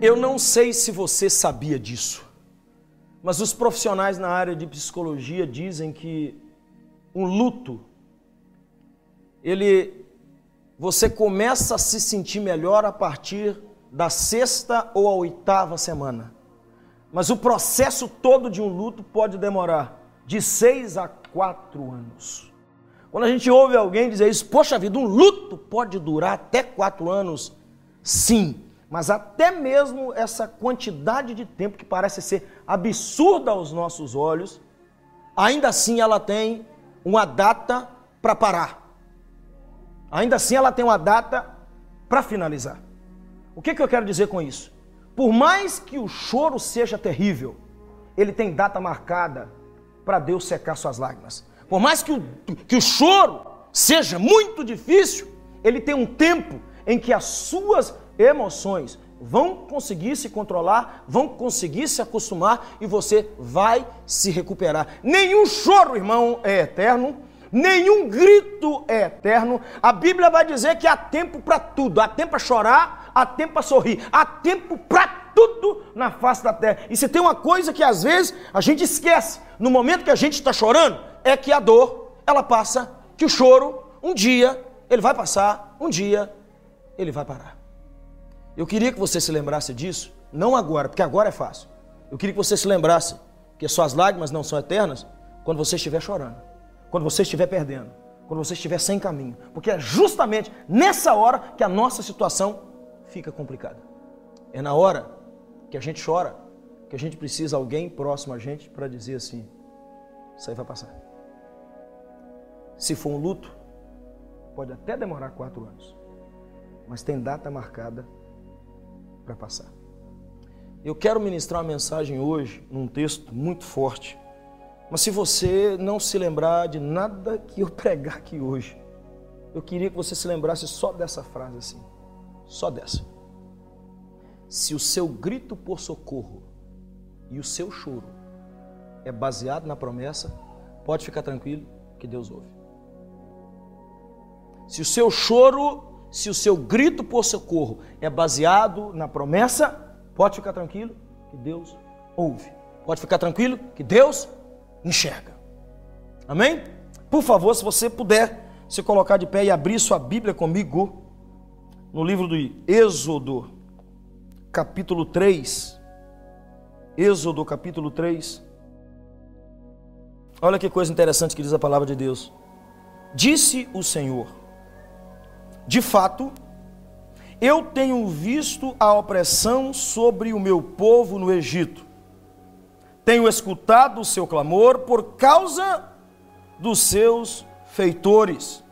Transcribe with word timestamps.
Eu 0.00 0.16
não 0.16 0.38
sei 0.38 0.72
se 0.72 0.90
você 0.90 1.30
sabia 1.30 1.78
disso, 1.78 2.26
mas 3.22 3.40
os 3.40 3.54
profissionais 3.54 4.18
na 4.18 4.28
área 4.28 4.54
de 4.54 4.66
psicologia 4.66 5.46
dizem 5.46 5.92
que 5.92 6.36
um 7.14 7.24
luto 7.24 7.80
ele 9.42 10.04
você 10.76 11.08
começa 11.08 11.76
a 11.76 11.78
se 11.78 12.00
sentir 12.00 12.40
melhor 12.40 12.84
a 12.84 12.90
partir 12.90 13.56
da 13.92 14.10
sexta 14.10 14.90
ou 14.92 15.08
a 15.08 15.14
oitava 15.14 15.78
semana. 15.78 16.34
Mas 17.12 17.30
o 17.30 17.36
processo 17.36 18.08
todo 18.08 18.50
de 18.50 18.60
um 18.60 18.66
luto 18.66 19.04
pode 19.04 19.38
demorar 19.38 20.00
de 20.26 20.42
seis 20.42 20.96
a 20.96 21.06
quatro 21.06 21.92
anos. 21.92 22.52
Quando 23.12 23.24
a 23.24 23.28
gente 23.28 23.48
ouve 23.48 23.76
alguém 23.76 24.10
dizer 24.10 24.28
isso, 24.28 24.46
poxa 24.46 24.76
vida, 24.76 24.98
um 24.98 25.04
luto 25.04 25.56
pode 25.56 26.00
durar 26.00 26.32
até 26.32 26.64
quatro 26.64 27.08
anos, 27.08 27.56
sim. 28.02 28.63
Mas 28.94 29.10
até 29.10 29.50
mesmo 29.50 30.14
essa 30.14 30.46
quantidade 30.46 31.34
de 31.34 31.44
tempo 31.44 31.76
que 31.76 31.84
parece 31.84 32.22
ser 32.22 32.62
absurda 32.64 33.50
aos 33.50 33.72
nossos 33.72 34.14
olhos, 34.14 34.60
ainda 35.36 35.66
assim 35.66 36.00
ela 36.00 36.20
tem 36.20 36.64
uma 37.04 37.24
data 37.24 37.88
para 38.22 38.36
parar. 38.36 38.96
Ainda 40.12 40.36
assim 40.36 40.54
ela 40.54 40.70
tem 40.70 40.84
uma 40.84 40.96
data 40.96 41.44
para 42.08 42.22
finalizar. 42.22 42.78
O 43.56 43.60
que, 43.60 43.74
que 43.74 43.82
eu 43.82 43.88
quero 43.88 44.06
dizer 44.06 44.28
com 44.28 44.40
isso? 44.40 44.72
Por 45.16 45.32
mais 45.32 45.80
que 45.80 45.98
o 45.98 46.06
choro 46.06 46.60
seja 46.60 46.96
terrível, 46.96 47.56
ele 48.16 48.32
tem 48.32 48.54
data 48.54 48.78
marcada 48.78 49.50
para 50.04 50.20
Deus 50.20 50.46
secar 50.46 50.76
suas 50.76 50.98
lágrimas. 50.98 51.44
Por 51.68 51.80
mais 51.80 52.00
que 52.00 52.12
o, 52.12 52.22
que 52.68 52.76
o 52.76 52.80
choro 52.80 53.40
seja 53.72 54.20
muito 54.20 54.62
difícil, 54.62 55.26
ele 55.64 55.80
tem 55.80 55.96
um 55.96 56.06
tempo 56.06 56.60
em 56.86 56.96
que 56.96 57.12
as 57.12 57.24
suas 57.24 58.03
emoções 58.18 58.98
vão 59.20 59.56
conseguir 59.56 60.16
se 60.16 60.28
controlar, 60.28 61.04
vão 61.08 61.28
conseguir 61.28 61.88
se 61.88 62.02
acostumar 62.02 62.76
e 62.80 62.86
você 62.86 63.28
vai 63.38 63.86
se 64.06 64.30
recuperar. 64.30 64.86
Nenhum 65.02 65.46
choro, 65.46 65.96
irmão, 65.96 66.40
é 66.42 66.60
eterno 66.60 67.16
nenhum 67.54 68.08
grito 68.08 68.84
é 68.88 69.02
eterno. 69.02 69.60
A 69.80 69.92
Bíblia 69.92 70.28
vai 70.28 70.44
dizer 70.44 70.76
que 70.76 70.88
há 70.88 70.96
tempo 70.96 71.40
para 71.40 71.60
tudo: 71.60 72.00
há 72.00 72.08
tempo 72.08 72.30
para 72.30 72.38
chorar, 72.40 73.12
há 73.14 73.24
tempo 73.24 73.52
para 73.54 73.62
sorrir, 73.62 74.04
há 74.10 74.26
tempo 74.26 74.76
para 74.76 75.06
tudo 75.34 75.84
na 75.94 76.10
face 76.10 76.42
da 76.42 76.52
terra. 76.52 76.80
E 76.90 76.96
se 76.96 77.08
tem 77.08 77.22
uma 77.22 77.34
coisa 77.34 77.72
que 77.72 77.82
às 77.82 78.02
vezes 78.02 78.34
a 78.52 78.60
gente 78.60 78.82
esquece, 78.82 79.40
no 79.58 79.70
momento 79.70 80.04
que 80.04 80.10
a 80.10 80.16
gente 80.16 80.34
está 80.34 80.52
chorando, 80.52 80.98
é 81.22 81.36
que 81.36 81.52
a 81.52 81.60
dor, 81.60 82.12
ela 82.26 82.42
passa, 82.42 82.90
que 83.16 83.24
o 83.24 83.28
choro, 83.28 83.84
um 84.02 84.12
dia, 84.12 84.62
ele 84.90 85.00
vai 85.00 85.14
passar, 85.14 85.76
um 85.80 85.88
dia, 85.88 86.32
ele 86.98 87.12
vai 87.12 87.24
parar. 87.24 87.63
Eu 88.56 88.66
queria 88.66 88.92
que 88.92 88.98
você 88.98 89.20
se 89.20 89.32
lembrasse 89.32 89.74
disso, 89.74 90.12
não 90.32 90.54
agora, 90.54 90.88
porque 90.88 91.02
agora 91.02 91.28
é 91.28 91.32
fácil. 91.32 91.68
Eu 92.10 92.18
queria 92.18 92.32
que 92.32 92.38
você 92.38 92.56
se 92.56 92.68
lembrasse 92.68 93.16
que 93.58 93.66
as 93.66 93.72
suas 93.72 93.94
lágrimas 93.94 94.30
não 94.30 94.42
são 94.42 94.58
eternas 94.58 95.06
quando 95.44 95.58
você 95.58 95.76
estiver 95.76 96.00
chorando 96.00 96.54
quando 96.94 97.02
você 97.02 97.22
estiver 97.22 97.48
perdendo, 97.48 97.90
quando 98.28 98.44
você 98.44 98.54
estiver 98.54 98.78
sem 98.78 99.00
caminho, 99.00 99.36
porque 99.52 99.68
é 99.68 99.80
justamente 99.80 100.52
nessa 100.68 101.12
hora 101.12 101.40
que 101.56 101.64
a 101.64 101.68
nossa 101.68 102.04
situação 102.04 102.68
fica 103.06 103.32
complicada. 103.32 103.78
É 104.52 104.62
na 104.62 104.74
hora 104.74 105.10
que 105.72 105.76
a 105.76 105.80
gente 105.80 106.00
chora, 106.00 106.36
que 106.88 106.94
a 106.94 106.98
gente 106.98 107.16
precisa 107.16 107.56
alguém 107.56 107.90
próximo 107.90 108.32
a 108.32 108.38
gente 108.38 108.70
para 108.70 108.86
dizer 108.86 109.16
assim: 109.16 109.44
isso 110.36 110.48
aí 110.48 110.54
vai 110.54 110.64
passar. 110.64 110.94
Se 112.78 112.94
for 112.94 113.10
um 113.10 113.16
luto, 113.16 113.50
pode 114.54 114.72
até 114.72 114.96
demorar 114.96 115.30
quatro 115.30 115.64
anos, 115.64 115.96
mas 116.86 117.02
tem 117.02 117.20
data 117.20 117.50
marcada 117.50 118.06
para 119.24 119.34
passar. 119.34 119.72
Eu 120.84 120.94
quero 120.94 121.18
ministrar 121.18 121.62
uma 121.62 121.68
mensagem 121.68 122.20
hoje 122.20 122.66
num 122.70 122.86
texto 122.86 123.34
muito 123.34 123.64
forte 123.64 124.18
mas 124.90 125.00
se 125.00 125.10
você 125.10 125.76
não 125.78 125.98
se 125.98 126.18
lembrar 126.18 126.68
de 126.68 126.78
nada 126.78 127.38
que 127.38 127.62
eu 127.62 127.68
pregar 127.70 128.18
aqui 128.18 128.40
hoje, 128.40 128.80
eu 129.54 129.62
queria 129.62 129.90
que 129.90 129.96
você 129.96 130.14
se 130.14 130.26
lembrasse 130.28 130.66
só 130.66 130.92
dessa 130.92 131.22
frase 131.22 131.56
assim, 131.56 131.82
só 132.46 132.70
dessa. 132.70 133.04
Se 134.48 134.74
o 134.74 134.78
seu 134.78 135.08
grito 135.08 135.56
por 135.56 135.80
socorro 135.80 136.42
e 137.30 137.38
o 137.38 137.44
seu 137.44 137.70
choro 137.70 138.06
é 139.04 139.10
baseado 139.10 139.66
na 139.66 139.74
promessa, 139.74 140.28
pode 140.84 141.04
ficar 141.04 141.22
tranquilo 141.22 141.66
que 141.98 142.06
Deus 142.06 142.30
ouve. 142.30 142.46
Se 144.68 144.80
o 144.80 144.84
seu 144.84 145.10
choro, 145.10 145.93
se 146.14 146.30
o 146.30 146.34
seu 146.34 146.56
grito 146.56 147.02
por 147.02 147.24
socorro 147.24 147.80
é 148.00 148.08
baseado 148.08 148.92
na 148.92 149.08
promessa, 149.08 149.96
pode 150.14 150.36
ficar 150.36 150.52
tranquilo 150.52 150.94
que 151.28 151.36
Deus 151.36 151.76
ouve. 152.16 152.52
Pode 152.86 153.00
ficar 153.00 153.18
tranquilo 153.18 153.58
que 153.74 153.82
Deus 153.82 154.28
enxerga. 154.84 155.32
Amém? 156.28 156.62
Por 157.10 157.20
favor, 157.20 157.52
se 157.52 157.64
você 157.64 157.90
puder 157.90 158.48
se 158.68 158.80
colocar 158.80 159.16
de 159.16 159.26
pé 159.26 159.44
e 159.44 159.50
abrir 159.50 159.80
sua 159.80 159.98
Bíblia 159.98 160.32
comigo 160.32 161.02
no 161.92 162.04
livro 162.04 162.28
do 162.28 162.36
Êxodo, 162.64 163.50
capítulo 164.52 165.04
3. 165.06 165.80
Êxodo, 166.96 167.44
capítulo 167.44 167.90
3. 167.90 168.40
Olha 170.40 170.60
que 170.60 170.70
coisa 170.70 170.92
interessante 170.92 171.34
que 171.34 171.42
diz 171.42 171.52
a 171.52 171.58
palavra 171.58 171.86
de 171.86 171.96
Deus. 171.96 172.32
Disse 173.16 173.68
o 173.74 173.82
Senhor: 173.82 174.43
De 175.66 175.80
fato, 175.80 176.32
eu 177.40 177.64
tenho 177.64 178.06
visto 178.08 178.74
a 178.78 178.92
opressão 178.92 179.72
sobre 179.72 180.32
o 180.32 180.40
meu 180.40 180.62
povo 180.62 181.18
no 181.18 181.32
Egito 181.32 181.84
tenho 183.04 183.28
escutado 183.28 184.00
o 184.00 184.04
seu 184.04 184.26
clamor 184.26 184.80
por 184.80 185.14
causa 185.16 185.84
dos 186.58 186.80
seus 186.80 187.44
feitores. 187.66 188.64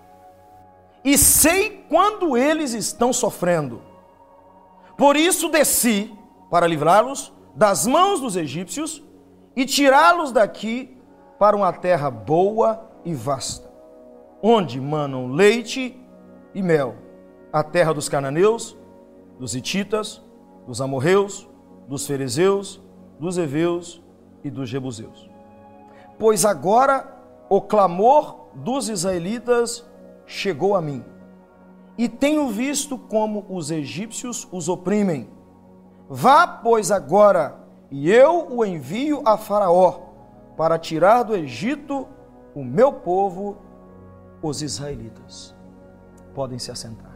E 1.05 1.19
sei 1.19 1.85
quando 1.89 2.37
eles 2.37 2.73
estão 2.73 3.13
sofrendo. 3.13 3.83
Por 4.97 5.17
isso 5.17 5.49
desci 5.49 6.13
para 6.51 6.67
livrá-los 6.67 7.33
das 7.55 7.87
mãos 7.87 8.21
dos 8.21 8.37
egípcios 8.37 9.03
e 9.55 9.67
tirá-los 9.67 10.33
daqui 10.33 10.97
para 11.39 11.57
uma 11.57 11.73
terra 11.73 12.11
boa 12.11 12.89
e 13.05 13.13
vasta, 13.13 13.71
onde 14.41 14.81
manam 14.81 15.27
leite 15.27 15.99
e 16.55 16.63
mel, 16.63 16.95
a 17.53 17.63
terra 17.63 17.93
dos 17.93 18.09
cananeus, 18.09 18.77
dos 19.39 19.55
hititas, 19.55 20.23
dos 20.67 20.81
amorreus, 20.81 21.49
dos 21.89 22.07
ferezeus, 22.07 22.81
dos 23.19 23.39
heveus 23.39 24.03
e 24.45 24.51
dos 24.51 24.69
jebuseus. 24.69 25.31
Pois 26.19 26.45
agora 26.45 27.13
o 27.49 27.61
clamor 27.61 28.49
dos 28.55 28.89
israelitas 28.89 29.85
chegou 30.27 30.75
a 30.75 30.81
mim, 30.81 31.05
e 31.99 32.09
tenho 32.09 32.49
visto 32.49 32.97
como 32.97 33.45
os 33.49 33.71
egípcios 33.71 34.49
os 34.51 34.69
oprimem. 34.69 35.29
Vá, 36.09 36.47
pois, 36.47 36.91
agora, 36.91 37.59
e 37.91 38.11
eu 38.11 38.49
o 38.51 38.65
envio 38.65 39.23
a 39.25 39.37
Faraó, 39.37 40.01
para 40.57 40.79
tirar 40.79 41.23
do 41.23 41.35
Egito 41.35 42.07
o 42.55 42.65
meu 42.65 42.93
povo, 42.93 43.57
os 44.43 44.63
israelitas. 44.63 45.55
Podem 46.35 46.59
se 46.59 46.71
assentar. 46.71 47.13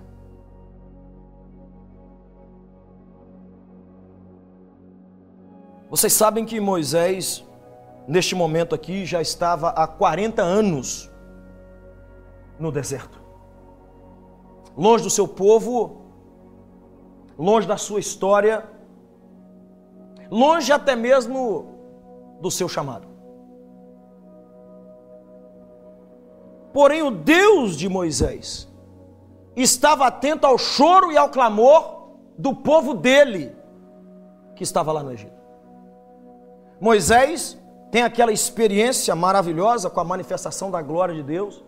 Vocês 5.88 6.12
sabem 6.12 6.44
que 6.44 6.59
Moisés, 6.59 7.44
neste 8.09 8.34
momento 8.34 8.75
aqui, 8.75 9.06
já 9.06 9.22
estava 9.22 9.69
há 9.71 9.87
40 9.87 10.43
anos 10.43 11.10
no 12.59 12.72
deserto. 12.72 13.21
Longe 14.76 15.05
do 15.05 15.10
seu 15.10 15.28
povo, 15.28 16.03
longe 17.38 17.66
da 17.66 17.76
sua 17.76 18.00
história, 18.00 18.69
longe 20.31 20.73
até 20.73 20.96
mesmo 20.96 21.76
do 22.41 22.50
seu 22.50 22.69
chamado. 22.69 23.06
Porém, 26.73 27.02
o 27.02 27.11
Deus 27.11 27.76
de 27.76 27.88
Moisés 27.88 28.69
estava 29.56 30.06
atento 30.06 30.47
ao 30.47 30.58
choro 30.58 31.11
e 31.11 31.17
ao 31.17 31.31
clamor 31.31 32.11
do 32.37 32.55
povo 32.55 32.93
dele 32.94 33.56
que 34.55 34.62
estava 34.62 34.93
lá 34.93 35.03
no 35.03 35.12
Egito. 35.12 35.35
Moisés 36.81 37.58
tem 37.91 38.03
aquela 38.03 38.32
experiência 38.32 39.14
maravilhosa 39.14 39.88
com 39.88 40.00
a 40.00 40.05
manifestação 40.05 40.70
da 40.70 40.82
glória 40.82 41.14
de 41.14 41.23
Deus 41.23 41.64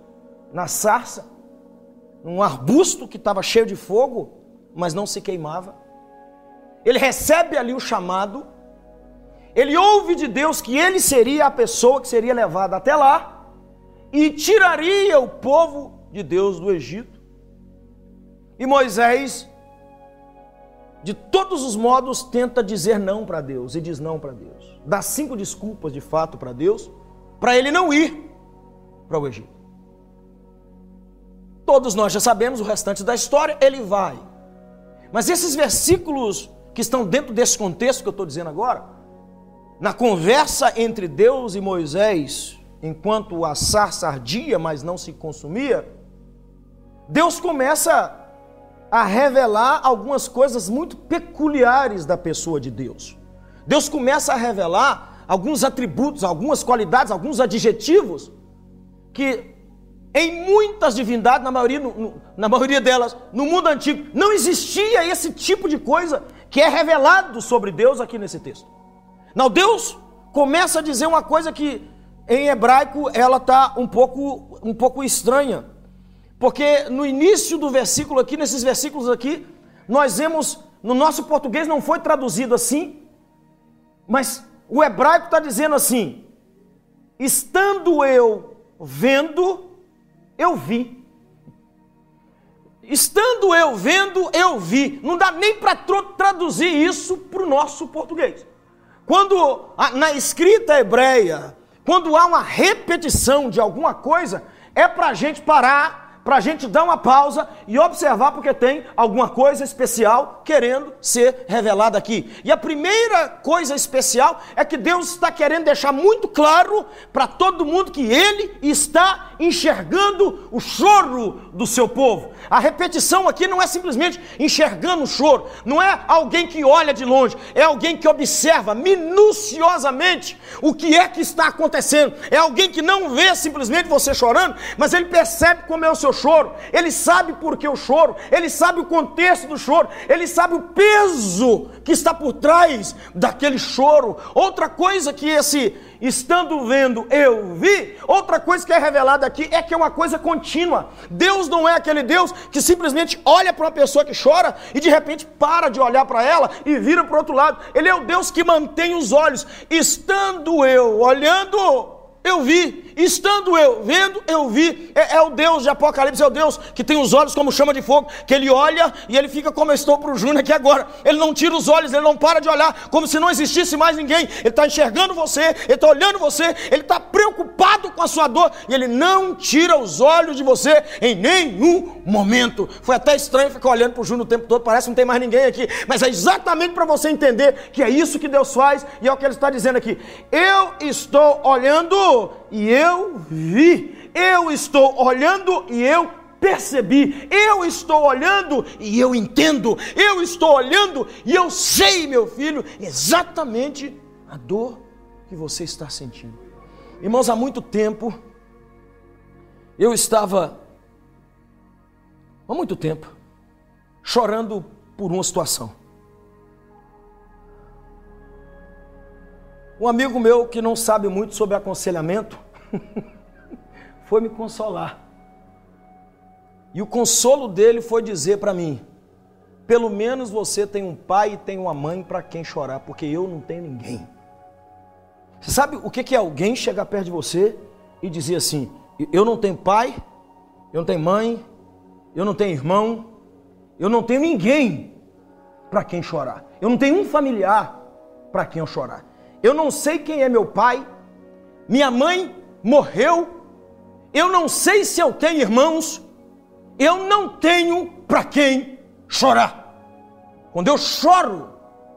na 0.52 0.66
sarça, 0.66 1.26
num 2.22 2.42
arbusto 2.42 3.08
que 3.08 3.16
estava 3.16 3.42
cheio 3.42 3.64
de 3.64 3.76
fogo, 3.76 4.32
mas 4.74 4.92
não 4.92 5.06
se 5.06 5.20
queimava. 5.20 5.74
Ele 6.84 6.98
recebe 6.98 7.56
ali 7.56 7.72
o 7.72 7.80
chamado, 7.80 8.46
ele 9.54 9.76
ouve 9.76 10.14
de 10.14 10.28
Deus 10.28 10.60
que 10.60 10.76
ele 10.76 11.00
seria 11.00 11.46
a 11.46 11.50
pessoa 11.50 12.00
que 12.00 12.08
seria 12.08 12.34
levada 12.34 12.76
até 12.76 12.94
lá 12.94 13.46
e 14.12 14.30
tiraria 14.30 15.18
o 15.18 15.28
povo 15.28 16.08
de 16.12 16.22
Deus 16.22 16.60
do 16.60 16.70
Egito. 16.70 17.17
E 18.58 18.66
Moisés 18.66 19.48
de 21.02 21.14
todos 21.14 21.62
os 21.62 21.76
modos, 21.76 22.22
tenta 22.24 22.62
dizer 22.62 22.98
não 22.98 23.24
para 23.24 23.40
Deus 23.40 23.74
e 23.74 23.80
diz 23.80 24.00
não 24.00 24.18
para 24.18 24.32
Deus. 24.32 24.78
Dá 24.84 25.00
cinco 25.00 25.36
desculpas 25.36 25.92
de 25.92 26.00
fato 26.00 26.36
para 26.36 26.52
Deus, 26.52 26.90
para 27.38 27.56
ele 27.56 27.70
não 27.70 27.92
ir 27.92 28.30
para 29.06 29.18
o 29.18 29.26
Egito. 29.26 29.48
Todos 31.64 31.94
nós 31.94 32.12
já 32.12 32.20
sabemos 32.20 32.60
o 32.60 32.64
restante 32.64 33.04
da 33.04 33.14
história, 33.14 33.56
ele 33.60 33.80
vai. 33.82 34.18
Mas 35.12 35.28
esses 35.28 35.54
versículos 35.54 36.50
que 36.74 36.80
estão 36.80 37.04
dentro 37.04 37.32
desse 37.32 37.56
contexto 37.56 38.02
que 38.02 38.08
eu 38.08 38.12
estou 38.12 38.26
dizendo 38.26 38.50
agora, 38.50 38.84
na 39.80 39.92
conversa 39.92 40.72
entre 40.76 41.06
Deus 41.06 41.54
e 41.54 41.60
Moisés, 41.60 42.58
enquanto 42.82 43.44
a 43.44 43.54
sarça 43.54 44.08
ardia, 44.08 44.58
mas 44.58 44.82
não 44.82 44.98
se 44.98 45.12
consumia, 45.12 45.88
Deus 47.08 47.38
começa 47.38 48.27
a 48.90 49.04
revelar 49.04 49.80
algumas 49.82 50.28
coisas 50.28 50.68
muito 50.68 50.96
peculiares 50.96 52.04
da 52.04 52.16
pessoa 52.16 52.60
de 52.60 52.70
Deus. 52.70 53.16
Deus 53.66 53.88
começa 53.88 54.32
a 54.32 54.36
revelar 54.36 55.24
alguns 55.28 55.62
atributos, 55.62 56.24
algumas 56.24 56.62
qualidades, 56.62 57.12
alguns 57.12 57.38
adjetivos 57.38 58.32
que 59.12 59.54
em 60.14 60.44
muitas 60.44 60.94
divindades, 60.94 61.44
na 61.44 61.50
maioria, 61.50 61.78
no, 61.78 62.14
na 62.36 62.48
maioria 62.48 62.80
delas, 62.80 63.16
no 63.32 63.44
mundo 63.44 63.68
antigo, 63.68 64.08
não 64.14 64.32
existia 64.32 65.06
esse 65.06 65.32
tipo 65.32 65.68
de 65.68 65.78
coisa 65.78 66.24
que 66.50 66.60
é 66.60 66.68
revelado 66.68 67.42
sobre 67.42 67.70
Deus 67.70 68.00
aqui 68.00 68.18
nesse 68.18 68.40
texto. 68.40 68.66
Não, 69.34 69.50
Deus 69.50 69.98
começa 70.32 70.78
a 70.78 70.82
dizer 70.82 71.06
uma 71.06 71.22
coisa 71.22 71.52
que 71.52 71.88
em 72.26 72.48
hebraico 72.48 73.10
ela 73.12 73.36
está 73.36 73.74
um 73.76 73.86
pouco, 73.86 74.58
um 74.62 74.74
pouco 74.74 75.04
estranha. 75.04 75.64
Porque 76.38 76.84
no 76.84 77.04
início 77.04 77.58
do 77.58 77.68
versículo 77.68 78.20
aqui, 78.20 78.36
nesses 78.36 78.62
versículos 78.62 79.08
aqui, 79.08 79.46
nós 79.88 80.18
vemos, 80.18 80.62
no 80.82 80.94
nosso 80.94 81.24
português 81.24 81.66
não 81.66 81.80
foi 81.80 81.98
traduzido 81.98 82.54
assim, 82.54 83.02
mas 84.06 84.44
o 84.68 84.82
hebraico 84.82 85.26
está 85.26 85.40
dizendo 85.40 85.74
assim: 85.74 86.24
estando 87.18 88.04
eu 88.04 88.56
vendo, 88.80 89.70
eu 90.36 90.54
vi. 90.54 90.96
Estando 92.82 93.54
eu 93.54 93.76
vendo, 93.76 94.30
eu 94.32 94.58
vi. 94.58 94.98
Não 95.02 95.18
dá 95.18 95.30
nem 95.32 95.56
para 95.56 95.74
traduzir 95.76 96.68
isso 96.68 97.18
para 97.18 97.42
o 97.42 97.46
nosso 97.46 97.88
português. 97.88 98.46
Quando 99.04 99.74
na 99.94 100.12
escrita 100.12 100.78
hebreia, 100.78 101.56
quando 101.84 102.16
há 102.16 102.24
uma 102.24 102.42
repetição 102.42 103.50
de 103.50 103.60
alguma 103.60 103.92
coisa, 103.92 104.44
é 104.74 104.86
para 104.86 105.08
a 105.08 105.14
gente 105.14 105.42
parar 105.42 105.97
para 106.28 106.36
a 106.36 106.40
gente 106.40 106.66
dar 106.66 106.84
uma 106.84 106.98
pausa 106.98 107.48
e 107.66 107.78
observar 107.78 108.32
porque 108.32 108.52
tem 108.52 108.84
alguma 108.94 109.30
coisa 109.30 109.64
especial 109.64 110.42
querendo 110.44 110.92
ser 111.00 111.46
revelada 111.48 111.96
aqui. 111.96 112.30
E 112.44 112.52
a 112.52 112.56
primeira 112.58 113.30
coisa 113.30 113.74
especial 113.74 114.38
é 114.54 114.62
que 114.62 114.76
Deus 114.76 115.08
está 115.08 115.32
querendo 115.32 115.64
deixar 115.64 115.90
muito 115.90 116.28
claro 116.28 116.84
para 117.14 117.26
todo 117.26 117.64
mundo 117.64 117.90
que 117.90 118.04
Ele 118.12 118.58
está 118.60 119.30
enxergando 119.40 120.46
o 120.52 120.60
choro 120.60 121.48
do 121.54 121.66
seu 121.66 121.88
povo. 121.88 122.32
A 122.50 122.58
repetição 122.58 123.26
aqui 123.26 123.46
não 123.46 123.62
é 123.62 123.66
simplesmente 123.66 124.20
enxergando 124.38 125.04
o 125.04 125.06
choro, 125.06 125.46
não 125.64 125.80
é 125.80 126.04
alguém 126.08 126.46
que 126.46 126.62
olha 126.62 126.92
de 126.92 127.06
longe, 127.06 127.38
é 127.54 127.62
alguém 127.62 127.96
que 127.96 128.06
observa 128.06 128.74
minuciosamente 128.74 130.38
o 130.60 130.74
que 130.74 130.94
é 130.94 131.08
que 131.08 131.22
está 131.22 131.46
acontecendo. 131.46 132.12
É 132.30 132.36
alguém 132.36 132.70
que 132.70 132.82
não 132.82 133.14
vê 133.14 133.34
simplesmente 133.34 133.88
você 133.88 134.12
chorando, 134.12 134.56
mas 134.76 134.92
ele 134.92 135.06
percebe 135.06 135.62
como 135.66 135.86
é 135.86 135.90
o 135.90 135.94
seu 135.94 136.12
choro, 136.18 136.52
ele 136.72 136.90
sabe 136.90 137.32
por 137.34 137.56
que 137.56 137.68
o 137.68 137.76
choro, 137.76 138.16
ele 138.30 138.50
sabe 138.50 138.80
o 138.80 138.84
contexto 138.84 139.46
do 139.46 139.56
choro, 139.56 139.88
ele 140.08 140.26
sabe 140.26 140.54
o 140.54 140.62
peso 140.62 141.70
que 141.84 141.92
está 141.92 142.12
por 142.12 142.32
trás 142.32 142.94
daquele 143.14 143.58
choro. 143.58 144.16
Outra 144.34 144.68
coisa 144.68 145.12
que 145.12 145.28
esse 145.28 145.76
estando 146.00 146.64
vendo, 146.66 147.06
eu 147.10 147.54
vi. 147.54 147.96
Outra 148.06 148.38
coisa 148.38 148.64
que 148.64 148.72
é 148.72 148.78
revelada 148.78 149.26
aqui 149.26 149.48
é 149.50 149.62
que 149.62 149.74
é 149.74 149.76
uma 149.76 149.90
coisa 149.90 150.18
contínua. 150.18 150.90
Deus 151.10 151.48
não 151.48 151.68
é 151.68 151.74
aquele 151.74 152.02
Deus 152.02 152.32
que 152.52 152.62
simplesmente 152.62 153.20
olha 153.24 153.52
para 153.52 153.66
uma 153.66 153.72
pessoa 153.72 154.04
que 154.04 154.12
chora 154.20 154.56
e 154.74 154.80
de 154.80 154.88
repente 154.88 155.26
para 155.26 155.68
de 155.68 155.80
olhar 155.80 156.04
para 156.04 156.22
ela 156.22 156.50
e 156.64 156.78
vira 156.78 157.04
para 157.04 157.14
o 157.14 157.18
outro 157.18 157.34
lado. 157.34 157.58
Ele 157.74 157.88
é 157.88 157.94
o 157.94 158.04
Deus 158.04 158.30
que 158.30 158.44
mantém 158.44 158.94
os 158.94 159.12
olhos. 159.12 159.46
Estando 159.70 160.64
eu 160.64 161.00
olhando, 161.00 161.58
eu 162.22 162.42
vi, 162.42 162.87
estando 163.04 163.56
eu 163.56 163.82
vendo, 163.82 164.22
eu 164.26 164.48
vi. 164.48 164.90
É, 164.94 165.16
é, 165.16 165.22
o 165.22 165.30
Deus 165.30 165.62
de 165.62 165.68
Apocalipse, 165.68 166.22
é 166.22 166.26
o 166.26 166.30
Deus 166.30 166.58
que 166.74 166.82
tem 166.82 167.00
os 167.00 167.12
olhos 167.12 167.34
como 167.34 167.52
chama 167.52 167.72
de 167.72 167.80
fogo, 167.80 168.08
que 168.26 168.34
ele 168.34 168.50
olha 168.50 168.92
e 169.08 169.16
ele 169.16 169.28
fica 169.28 169.52
como 169.52 169.70
eu 169.70 169.74
estou 169.74 169.98
para 169.98 170.10
o 170.10 170.18
Júnior 170.18 170.40
aqui 170.40 170.52
agora. 170.52 170.86
Ele 171.04 171.18
não 171.18 171.32
tira 171.32 171.54
os 171.54 171.68
olhos, 171.68 171.92
ele 171.92 172.02
não 172.02 172.16
para 172.16 172.40
de 172.40 172.48
olhar, 172.48 172.88
como 172.90 173.06
se 173.06 173.18
não 173.20 173.30
existisse 173.30 173.76
mais 173.76 173.96
ninguém. 173.96 174.28
Ele 174.40 174.48
está 174.48 174.66
enxergando 174.66 175.14
você, 175.14 175.54
ele 175.64 175.74
está 175.74 175.88
olhando 175.88 176.18
você, 176.18 176.54
ele 176.70 176.82
está 176.82 176.98
preocupado 176.98 177.90
com 177.92 178.02
a 178.02 178.08
sua 178.08 178.26
dor 178.26 178.50
e 178.68 178.74
ele 178.74 178.88
não 178.88 179.34
tira 179.34 179.78
os 179.78 180.00
olhos 180.00 180.36
de 180.36 180.42
você 180.42 180.82
em 181.00 181.14
nenhum 181.14 182.02
momento. 182.04 182.68
Foi 182.82 182.96
até 182.96 183.14
estranho 183.14 183.50
ficar 183.50 183.70
olhando 183.70 183.92
para 183.92 184.02
o 184.02 184.04
Júnior 184.04 184.26
o 184.26 184.28
tempo 184.28 184.46
todo, 184.46 184.62
parece 184.62 184.86
que 184.86 184.90
não 184.90 184.96
tem 184.96 185.04
mais 185.04 185.20
ninguém 185.20 185.44
aqui, 185.44 185.68
mas 185.86 186.02
é 186.02 186.08
exatamente 186.08 186.74
para 186.74 186.84
você 186.84 187.10
entender 187.10 187.70
que 187.72 187.82
é 187.82 187.88
isso 187.88 188.18
que 188.18 188.28
Deus 188.28 188.52
faz 188.52 188.84
e 189.00 189.08
é 189.08 189.12
o 189.12 189.16
que 189.16 189.24
ele 189.24 189.34
está 189.34 189.50
dizendo 189.50 189.76
aqui. 189.76 189.98
Eu 190.32 190.72
estou 190.80 191.40
olhando 191.44 192.32
e 192.50 192.68
eu 192.70 192.87
vi, 193.28 194.10
eu 194.14 194.50
estou 194.50 195.02
olhando 195.02 195.66
e 195.68 195.82
eu 195.82 196.10
percebi, 196.40 197.28
eu 197.30 197.64
estou 197.64 198.04
olhando 198.04 198.64
e 198.78 198.98
eu 198.98 199.14
entendo, 199.14 199.76
eu 199.96 200.22
estou 200.22 200.54
olhando 200.54 201.06
e 201.24 201.34
eu 201.34 201.50
sei, 201.50 202.06
meu 202.06 202.26
filho, 202.26 202.64
exatamente 202.80 203.98
a 204.28 204.36
dor 204.36 204.78
que 205.28 205.34
você 205.34 205.64
está 205.64 205.88
sentindo. 205.88 206.38
Irmãos, 207.02 207.28
há 207.28 207.36
muito 207.36 207.60
tempo 207.60 208.12
eu 209.78 209.92
estava, 209.94 210.58
há 212.48 212.54
muito 212.54 212.74
tempo, 212.74 213.06
chorando 214.02 214.64
por 214.96 215.12
uma 215.12 215.22
situação. 215.22 215.72
Um 219.80 219.86
amigo 219.86 220.18
meu 220.18 220.48
que 220.48 220.60
não 220.60 220.74
sabe 220.74 221.06
muito 221.08 221.36
sobre 221.36 221.54
aconselhamento 221.54 222.36
foi 224.04 224.20
me 224.20 224.28
consolar. 224.28 224.98
E 226.74 226.82
o 226.82 226.86
consolo 226.86 227.48
dele 227.48 227.80
foi 227.80 228.02
dizer 228.02 228.38
para 228.38 228.54
mim: 228.54 228.80
pelo 229.66 229.90
menos 229.90 230.30
você 230.30 230.66
tem 230.66 230.82
um 230.82 230.94
pai 230.94 231.34
e 231.34 231.36
tem 231.36 231.58
uma 231.58 231.74
mãe 231.74 232.02
para 232.02 232.22
quem 232.22 232.44
chorar, 232.44 232.80
porque 232.80 233.06
eu 233.06 233.26
não 233.26 233.40
tenho 233.40 233.62
ninguém. 233.62 234.08
Você 235.40 235.50
sabe 235.50 235.76
o 235.76 235.90
que 235.90 236.14
é 236.14 236.18
alguém 236.18 236.56
chegar 236.56 236.86
perto 236.86 237.06
de 237.06 237.10
você 237.10 237.56
e 238.02 238.08
dizer 238.08 238.36
assim: 238.36 238.70
eu 239.12 239.24
não 239.24 239.36
tenho 239.36 239.56
pai, 239.56 239.94
eu 240.72 240.80
não 240.80 240.84
tenho 240.84 241.00
mãe, 241.00 241.44
eu 242.14 242.24
não 242.24 242.34
tenho 242.34 242.52
irmão, 242.52 243.06
eu 243.78 243.88
não 243.88 244.02
tenho 244.02 244.20
ninguém 244.20 244.94
para 245.70 245.84
quem 245.84 246.02
chorar. 246.02 246.44
Eu 246.60 246.68
não 246.68 246.76
tenho 246.76 247.00
um 247.00 247.04
familiar 247.04 247.78
para 248.32 248.44
quem 248.44 248.60
eu 248.60 248.66
chorar. 248.66 249.04
Eu 249.42 249.54
não 249.54 249.70
sei 249.70 249.98
quem 249.98 250.22
é 250.22 250.28
meu 250.28 250.46
pai, 250.46 250.84
minha 251.68 251.90
mãe 251.90 252.34
morreu, 252.62 253.38
eu 254.12 254.28
não 254.28 254.48
sei 254.48 254.84
se 254.84 255.00
eu 255.00 255.12
tenho 255.12 255.40
irmãos, 255.40 256.02
eu 256.78 257.04
não 257.04 257.36
tenho 257.36 257.90
para 258.06 258.24
quem 258.24 258.78
chorar. 259.06 259.74
Quando 260.52 260.68
eu 260.68 260.78
choro, 260.78 261.50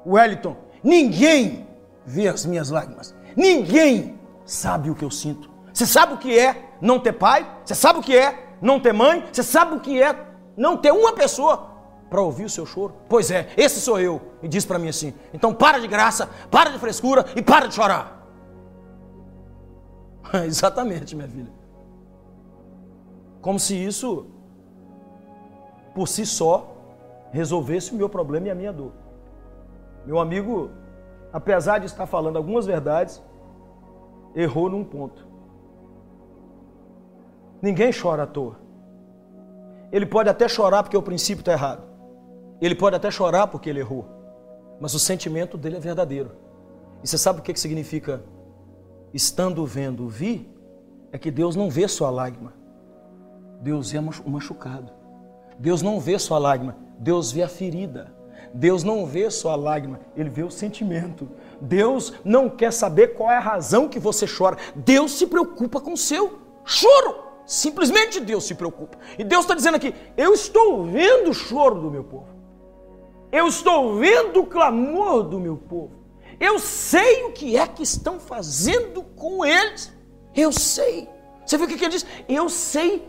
Wellington, 0.06 0.56
ninguém 0.84 1.68
vê 2.06 2.28
as 2.28 2.46
minhas 2.46 2.70
lágrimas, 2.70 3.16
ninguém 3.36 4.20
sabe 4.46 4.90
o 4.90 4.96
que 4.96 5.06
eu 5.06 5.12
sinto. 5.12 5.50
Você 5.74 5.86
sabe 5.86 6.14
o 6.14 6.18
que 6.18 6.38
é 6.38 6.70
não 6.82 7.00
ter 7.00 7.14
pai? 7.14 7.50
Você 7.64 7.74
sabe 7.74 8.00
o 8.00 8.04
que 8.04 8.18
é 8.18 8.56
não 8.62 8.80
ter 8.80 8.94
mãe? 8.94 9.26
Você 9.32 9.44
sabe 9.44 9.76
o 9.76 9.80
que 9.80 10.02
é 10.02 10.16
não 10.58 10.76
ter 10.76 10.92
uma 10.92 11.14
pessoa 11.14 11.70
para 12.10 12.22
ouvir 12.22 12.44
o 12.44 12.50
seu 12.50 12.66
choro? 12.66 12.94
Pois 13.08 13.32
é, 13.32 13.50
esse 13.56 13.80
sou 13.80 14.00
eu. 14.00 14.22
E 14.44 14.48
diz 14.48 14.66
para 14.66 14.78
mim 14.78 14.90
assim: 14.90 15.14
então 15.34 15.54
para 15.54 15.80
de 15.80 15.88
graça, 15.88 16.30
para 16.50 16.70
de 16.72 16.80
frescura 16.80 17.26
e 17.36 17.42
para 17.42 17.68
de 17.68 17.76
chorar. 17.76 18.21
Exatamente, 20.46 21.16
minha 21.16 21.28
filha. 21.28 21.52
Como 23.42 23.60
se 23.60 23.76
isso, 23.76 24.28
por 25.96 26.08
si 26.08 26.26
só, 26.26 26.76
resolvesse 27.32 27.92
o 27.92 27.96
meu 27.96 28.10
problema 28.10 28.48
e 28.48 28.52
a 28.52 28.56
minha 28.56 28.72
dor. 28.72 28.92
Meu 30.06 30.20
amigo, 30.20 30.70
apesar 31.34 31.80
de 31.80 31.86
estar 31.86 32.06
falando 32.06 32.38
algumas 32.38 32.66
verdades, 32.66 33.22
errou 34.36 34.70
num 34.70 34.84
ponto. 34.84 35.28
Ninguém 37.62 37.92
chora 37.92 38.24
à 38.24 38.28
toa. 38.28 38.60
Ele 39.92 40.06
pode 40.06 40.30
até 40.30 40.48
chorar 40.48 40.84
porque 40.84 40.98
o 40.98 41.02
princípio 41.02 41.42
está 41.42 41.52
errado. 41.52 41.84
Ele 42.62 42.76
pode 42.76 42.96
até 42.96 43.10
chorar 43.10 43.48
porque 43.48 43.70
ele 43.70 43.80
errou, 43.80 44.06
mas 44.80 44.94
o 44.94 45.00
sentimento 45.00 45.58
dele 45.58 45.78
é 45.78 45.80
verdadeiro. 45.80 46.32
E 47.04 47.08
você 47.08 47.18
sabe 47.18 47.40
o 47.40 47.42
que 47.44 47.60
significa 47.60 48.24
estando 49.14 49.66
vendo, 49.66 50.08
vi? 50.08 50.50
É 51.12 51.18
que 51.18 51.30
Deus 51.30 51.56
não 51.56 51.70
vê 51.70 51.88
sua 51.88 52.10
lágrima, 52.10 52.54
Deus 53.62 53.92
vê 53.92 54.00
o 54.00 54.30
machucado. 54.30 54.92
Deus 55.60 55.82
não 55.82 56.00
vê 56.00 56.18
sua 56.18 56.40
lágrima, 56.40 56.76
Deus 56.98 57.32
vê 57.32 57.44
a 57.44 57.48
ferida. 57.48 58.12
Deus 58.54 58.84
não 58.84 59.06
vê 59.06 59.30
só 59.30 59.52
a 59.52 59.56
lágrima, 59.56 60.00
ele 60.16 60.30
vê 60.30 60.44
o 60.44 60.52
sentimento. 60.52 61.30
Deus 61.62 62.14
não 62.24 62.50
quer 62.50 62.74
saber 62.74 63.16
qual 63.16 63.32
é 63.32 63.38
a 63.38 63.42
razão 63.42 63.88
que 63.88 64.00
você 64.00 64.26
chora. 64.28 64.58
Deus 64.76 65.12
se 65.12 65.28
preocupa 65.28 65.80
com 65.80 65.94
o 65.94 65.98
seu 65.98 66.40
choro. 66.66 67.32
Simplesmente 67.46 68.20
Deus 68.20 68.46
se 68.46 68.56
preocupa. 68.56 68.98
E 69.18 69.24
Deus 69.24 69.44
está 69.44 69.56
dizendo 69.56 69.76
aqui: 69.76 69.94
eu 70.18 70.34
estou 70.34 70.86
vendo 70.86 71.30
o 71.30 71.34
choro 71.34 71.80
do 71.80 71.92
meu 71.92 72.04
povo. 72.04 72.28
Eu 73.32 73.48
estou 73.48 73.96
vendo 73.98 74.42
o 74.42 74.46
clamor 74.46 75.24
do 75.24 75.40
meu 75.40 75.56
povo. 75.56 76.01
Eu 76.42 76.58
sei 76.58 77.24
o 77.26 77.32
que 77.32 77.56
é 77.56 77.68
que 77.68 77.84
estão 77.84 78.20
fazendo 78.20 79.04
com 79.04 79.46
eles. 79.46 79.94
Eu 80.36 80.52
sei. 80.52 81.08
Você 81.46 81.56
viu 81.56 81.68
o 81.68 81.70
que 81.70 81.76
ele 81.76 81.92
diz? 81.92 82.06
Eu 82.28 82.50
sei 82.50 83.08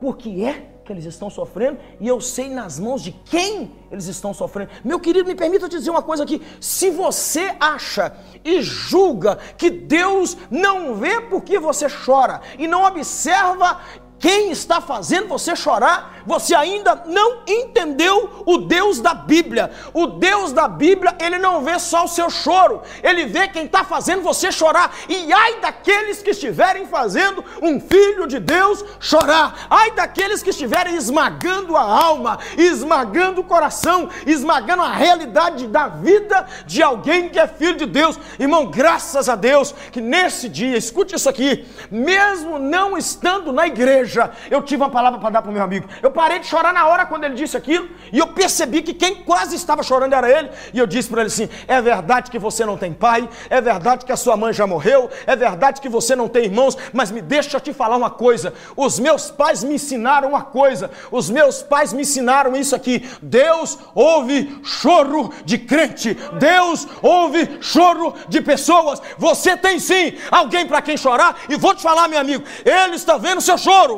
por 0.00 0.16
que 0.16 0.42
é 0.42 0.70
que 0.84 0.92
eles 0.92 1.04
estão 1.04 1.30
sofrendo 1.30 1.78
e 1.98 2.06
eu 2.06 2.20
sei 2.20 2.48
nas 2.48 2.78
mãos 2.78 3.02
de 3.02 3.10
quem 3.10 3.72
eles 3.90 4.06
estão 4.06 4.34
sofrendo. 4.34 4.70
Meu 4.84 5.00
querido, 5.00 5.26
me 5.26 5.34
permita 5.34 5.68
dizer 5.68 5.90
uma 5.90 6.02
coisa 6.02 6.24
aqui: 6.24 6.40
se 6.60 6.90
você 6.90 7.54
acha 7.58 8.16
e 8.44 8.62
julga 8.62 9.36
que 9.56 9.70
Deus 9.70 10.36
não 10.50 10.94
vê 10.94 11.20
porque 11.20 11.58
você 11.58 11.86
chora 11.88 12.40
e 12.58 12.66
não 12.66 12.84
observa 12.84 13.80
quem 14.18 14.50
está 14.50 14.80
fazendo 14.80 15.28
você 15.28 15.54
chorar, 15.54 16.22
você 16.26 16.54
ainda 16.54 17.02
não 17.06 17.42
entendeu 17.46 18.42
o 18.46 18.58
Deus 18.58 18.98
da 19.00 19.12
Bíblia. 19.12 19.70
O 19.92 20.06
Deus 20.06 20.52
da 20.52 20.66
Bíblia, 20.66 21.14
ele 21.20 21.38
não 21.38 21.62
vê 21.62 21.78
só 21.78 22.04
o 22.04 22.08
seu 22.08 22.30
choro, 22.30 22.80
ele 23.02 23.26
vê 23.26 23.48
quem 23.48 23.66
está 23.66 23.84
fazendo 23.84 24.22
você 24.22 24.50
chorar. 24.50 24.94
E 25.08 25.32
ai 25.32 25.60
daqueles 25.60 26.22
que 26.22 26.30
estiverem 26.30 26.86
fazendo 26.86 27.44
um 27.60 27.78
filho 27.78 28.26
de 28.26 28.38
Deus 28.38 28.82
chorar, 28.98 29.66
ai 29.68 29.90
daqueles 29.90 30.42
que 30.42 30.50
estiverem 30.50 30.94
esmagando 30.96 31.76
a 31.76 31.82
alma, 31.82 32.38
esmagando 32.56 33.42
o 33.42 33.44
coração, 33.44 34.08
esmagando 34.26 34.82
a 34.82 34.92
realidade 34.92 35.66
da 35.66 35.88
vida 35.88 36.46
de 36.66 36.82
alguém 36.82 37.28
que 37.28 37.38
é 37.38 37.46
filho 37.46 37.76
de 37.76 37.86
Deus. 37.86 38.18
Irmão, 38.38 38.70
graças 38.70 39.28
a 39.28 39.36
Deus 39.36 39.74
que 39.92 40.00
nesse 40.00 40.48
dia, 40.48 40.76
escute 40.76 41.14
isso 41.14 41.28
aqui, 41.28 41.66
mesmo 41.90 42.58
não 42.58 42.96
estando 42.96 43.52
na 43.52 43.66
igreja, 43.66 44.03
igreja, 44.04 44.30
eu 44.50 44.62
tive 44.62 44.82
uma 44.82 44.90
palavra 44.90 45.18
para 45.18 45.30
dar 45.30 45.42
para 45.42 45.50
o 45.50 45.54
meu 45.54 45.62
amigo. 45.62 45.88
Eu 46.02 46.10
parei 46.10 46.38
de 46.38 46.46
chorar 46.46 46.72
na 46.72 46.86
hora 46.86 47.06
quando 47.06 47.24
ele 47.24 47.34
disse 47.34 47.56
aquilo, 47.56 47.88
e 48.12 48.18
eu 48.18 48.28
percebi 48.28 48.82
que 48.82 48.94
quem 48.94 49.16
quase 49.16 49.56
estava 49.56 49.82
chorando 49.82 50.12
era 50.12 50.30
ele, 50.30 50.50
e 50.72 50.78
eu 50.78 50.86
disse 50.86 51.08
para 51.08 51.22
ele 51.22 51.28
assim: 51.28 51.48
é 51.66 51.80
verdade 51.80 52.30
que 52.30 52.38
você 52.38 52.64
não 52.64 52.76
tem 52.76 52.92
pai, 52.92 53.28
é 53.50 53.60
verdade 53.60 54.04
que 54.04 54.12
a 54.12 54.16
sua 54.16 54.36
mãe 54.36 54.52
já 54.52 54.66
morreu, 54.66 55.10
é 55.26 55.34
verdade 55.34 55.80
que 55.80 55.88
você 55.88 56.14
não 56.14 56.28
tem 56.28 56.44
irmãos, 56.44 56.76
mas 56.92 57.10
me 57.10 57.20
deixa 57.20 57.58
te 57.58 57.72
falar 57.72 57.96
uma 57.96 58.10
coisa: 58.10 58.52
os 58.76 58.98
meus 58.98 59.30
pais 59.30 59.64
me 59.64 59.74
ensinaram 59.74 60.28
uma 60.28 60.42
coisa, 60.42 60.90
os 61.10 61.30
meus 61.30 61.62
pais 61.62 61.92
me 61.92 62.02
ensinaram 62.02 62.54
isso 62.54 62.76
aqui. 62.76 63.08
Deus 63.22 63.78
ouve 63.94 64.60
choro 64.62 65.32
de 65.44 65.58
crente, 65.58 66.14
Deus 66.38 66.86
ouve 67.02 67.58
choro 67.60 68.14
de 68.28 68.40
pessoas. 68.40 69.00
Você 69.18 69.56
tem 69.56 69.78
sim 69.78 70.14
alguém 70.30 70.66
para 70.66 70.82
quem 70.82 70.96
chorar, 70.96 71.36
e 71.48 71.56
vou 71.56 71.74
te 71.74 71.82
falar, 71.82 72.08
meu 72.08 72.20
amigo, 72.20 72.44
ele 72.64 72.96
está 72.96 73.16
vendo 73.16 73.40
seu 73.40 73.56
choro 73.56 73.93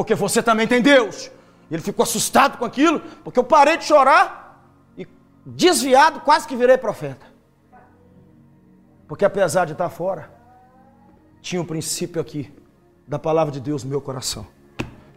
porque 0.00 0.14
você 0.14 0.42
também 0.42 0.66
tem 0.66 0.80
Deus. 0.80 1.30
Ele 1.70 1.82
ficou 1.82 2.04
assustado 2.04 2.56
com 2.56 2.64
aquilo, 2.64 3.00
porque 3.22 3.38
eu 3.38 3.44
parei 3.44 3.76
de 3.76 3.84
chorar 3.84 4.64
e 4.96 5.06
desviado, 5.44 6.20
quase 6.20 6.48
que 6.48 6.56
virei 6.56 6.78
profeta. 6.78 7.26
Porque 9.06 9.26
apesar 9.26 9.66
de 9.66 9.72
estar 9.72 9.90
fora, 9.90 10.32
tinha 11.42 11.60
um 11.60 11.66
princípio 11.66 12.18
aqui 12.18 12.50
da 13.06 13.18
palavra 13.18 13.52
de 13.52 13.60
Deus 13.60 13.84
no 13.84 13.90
meu 13.90 14.00
coração. 14.00 14.46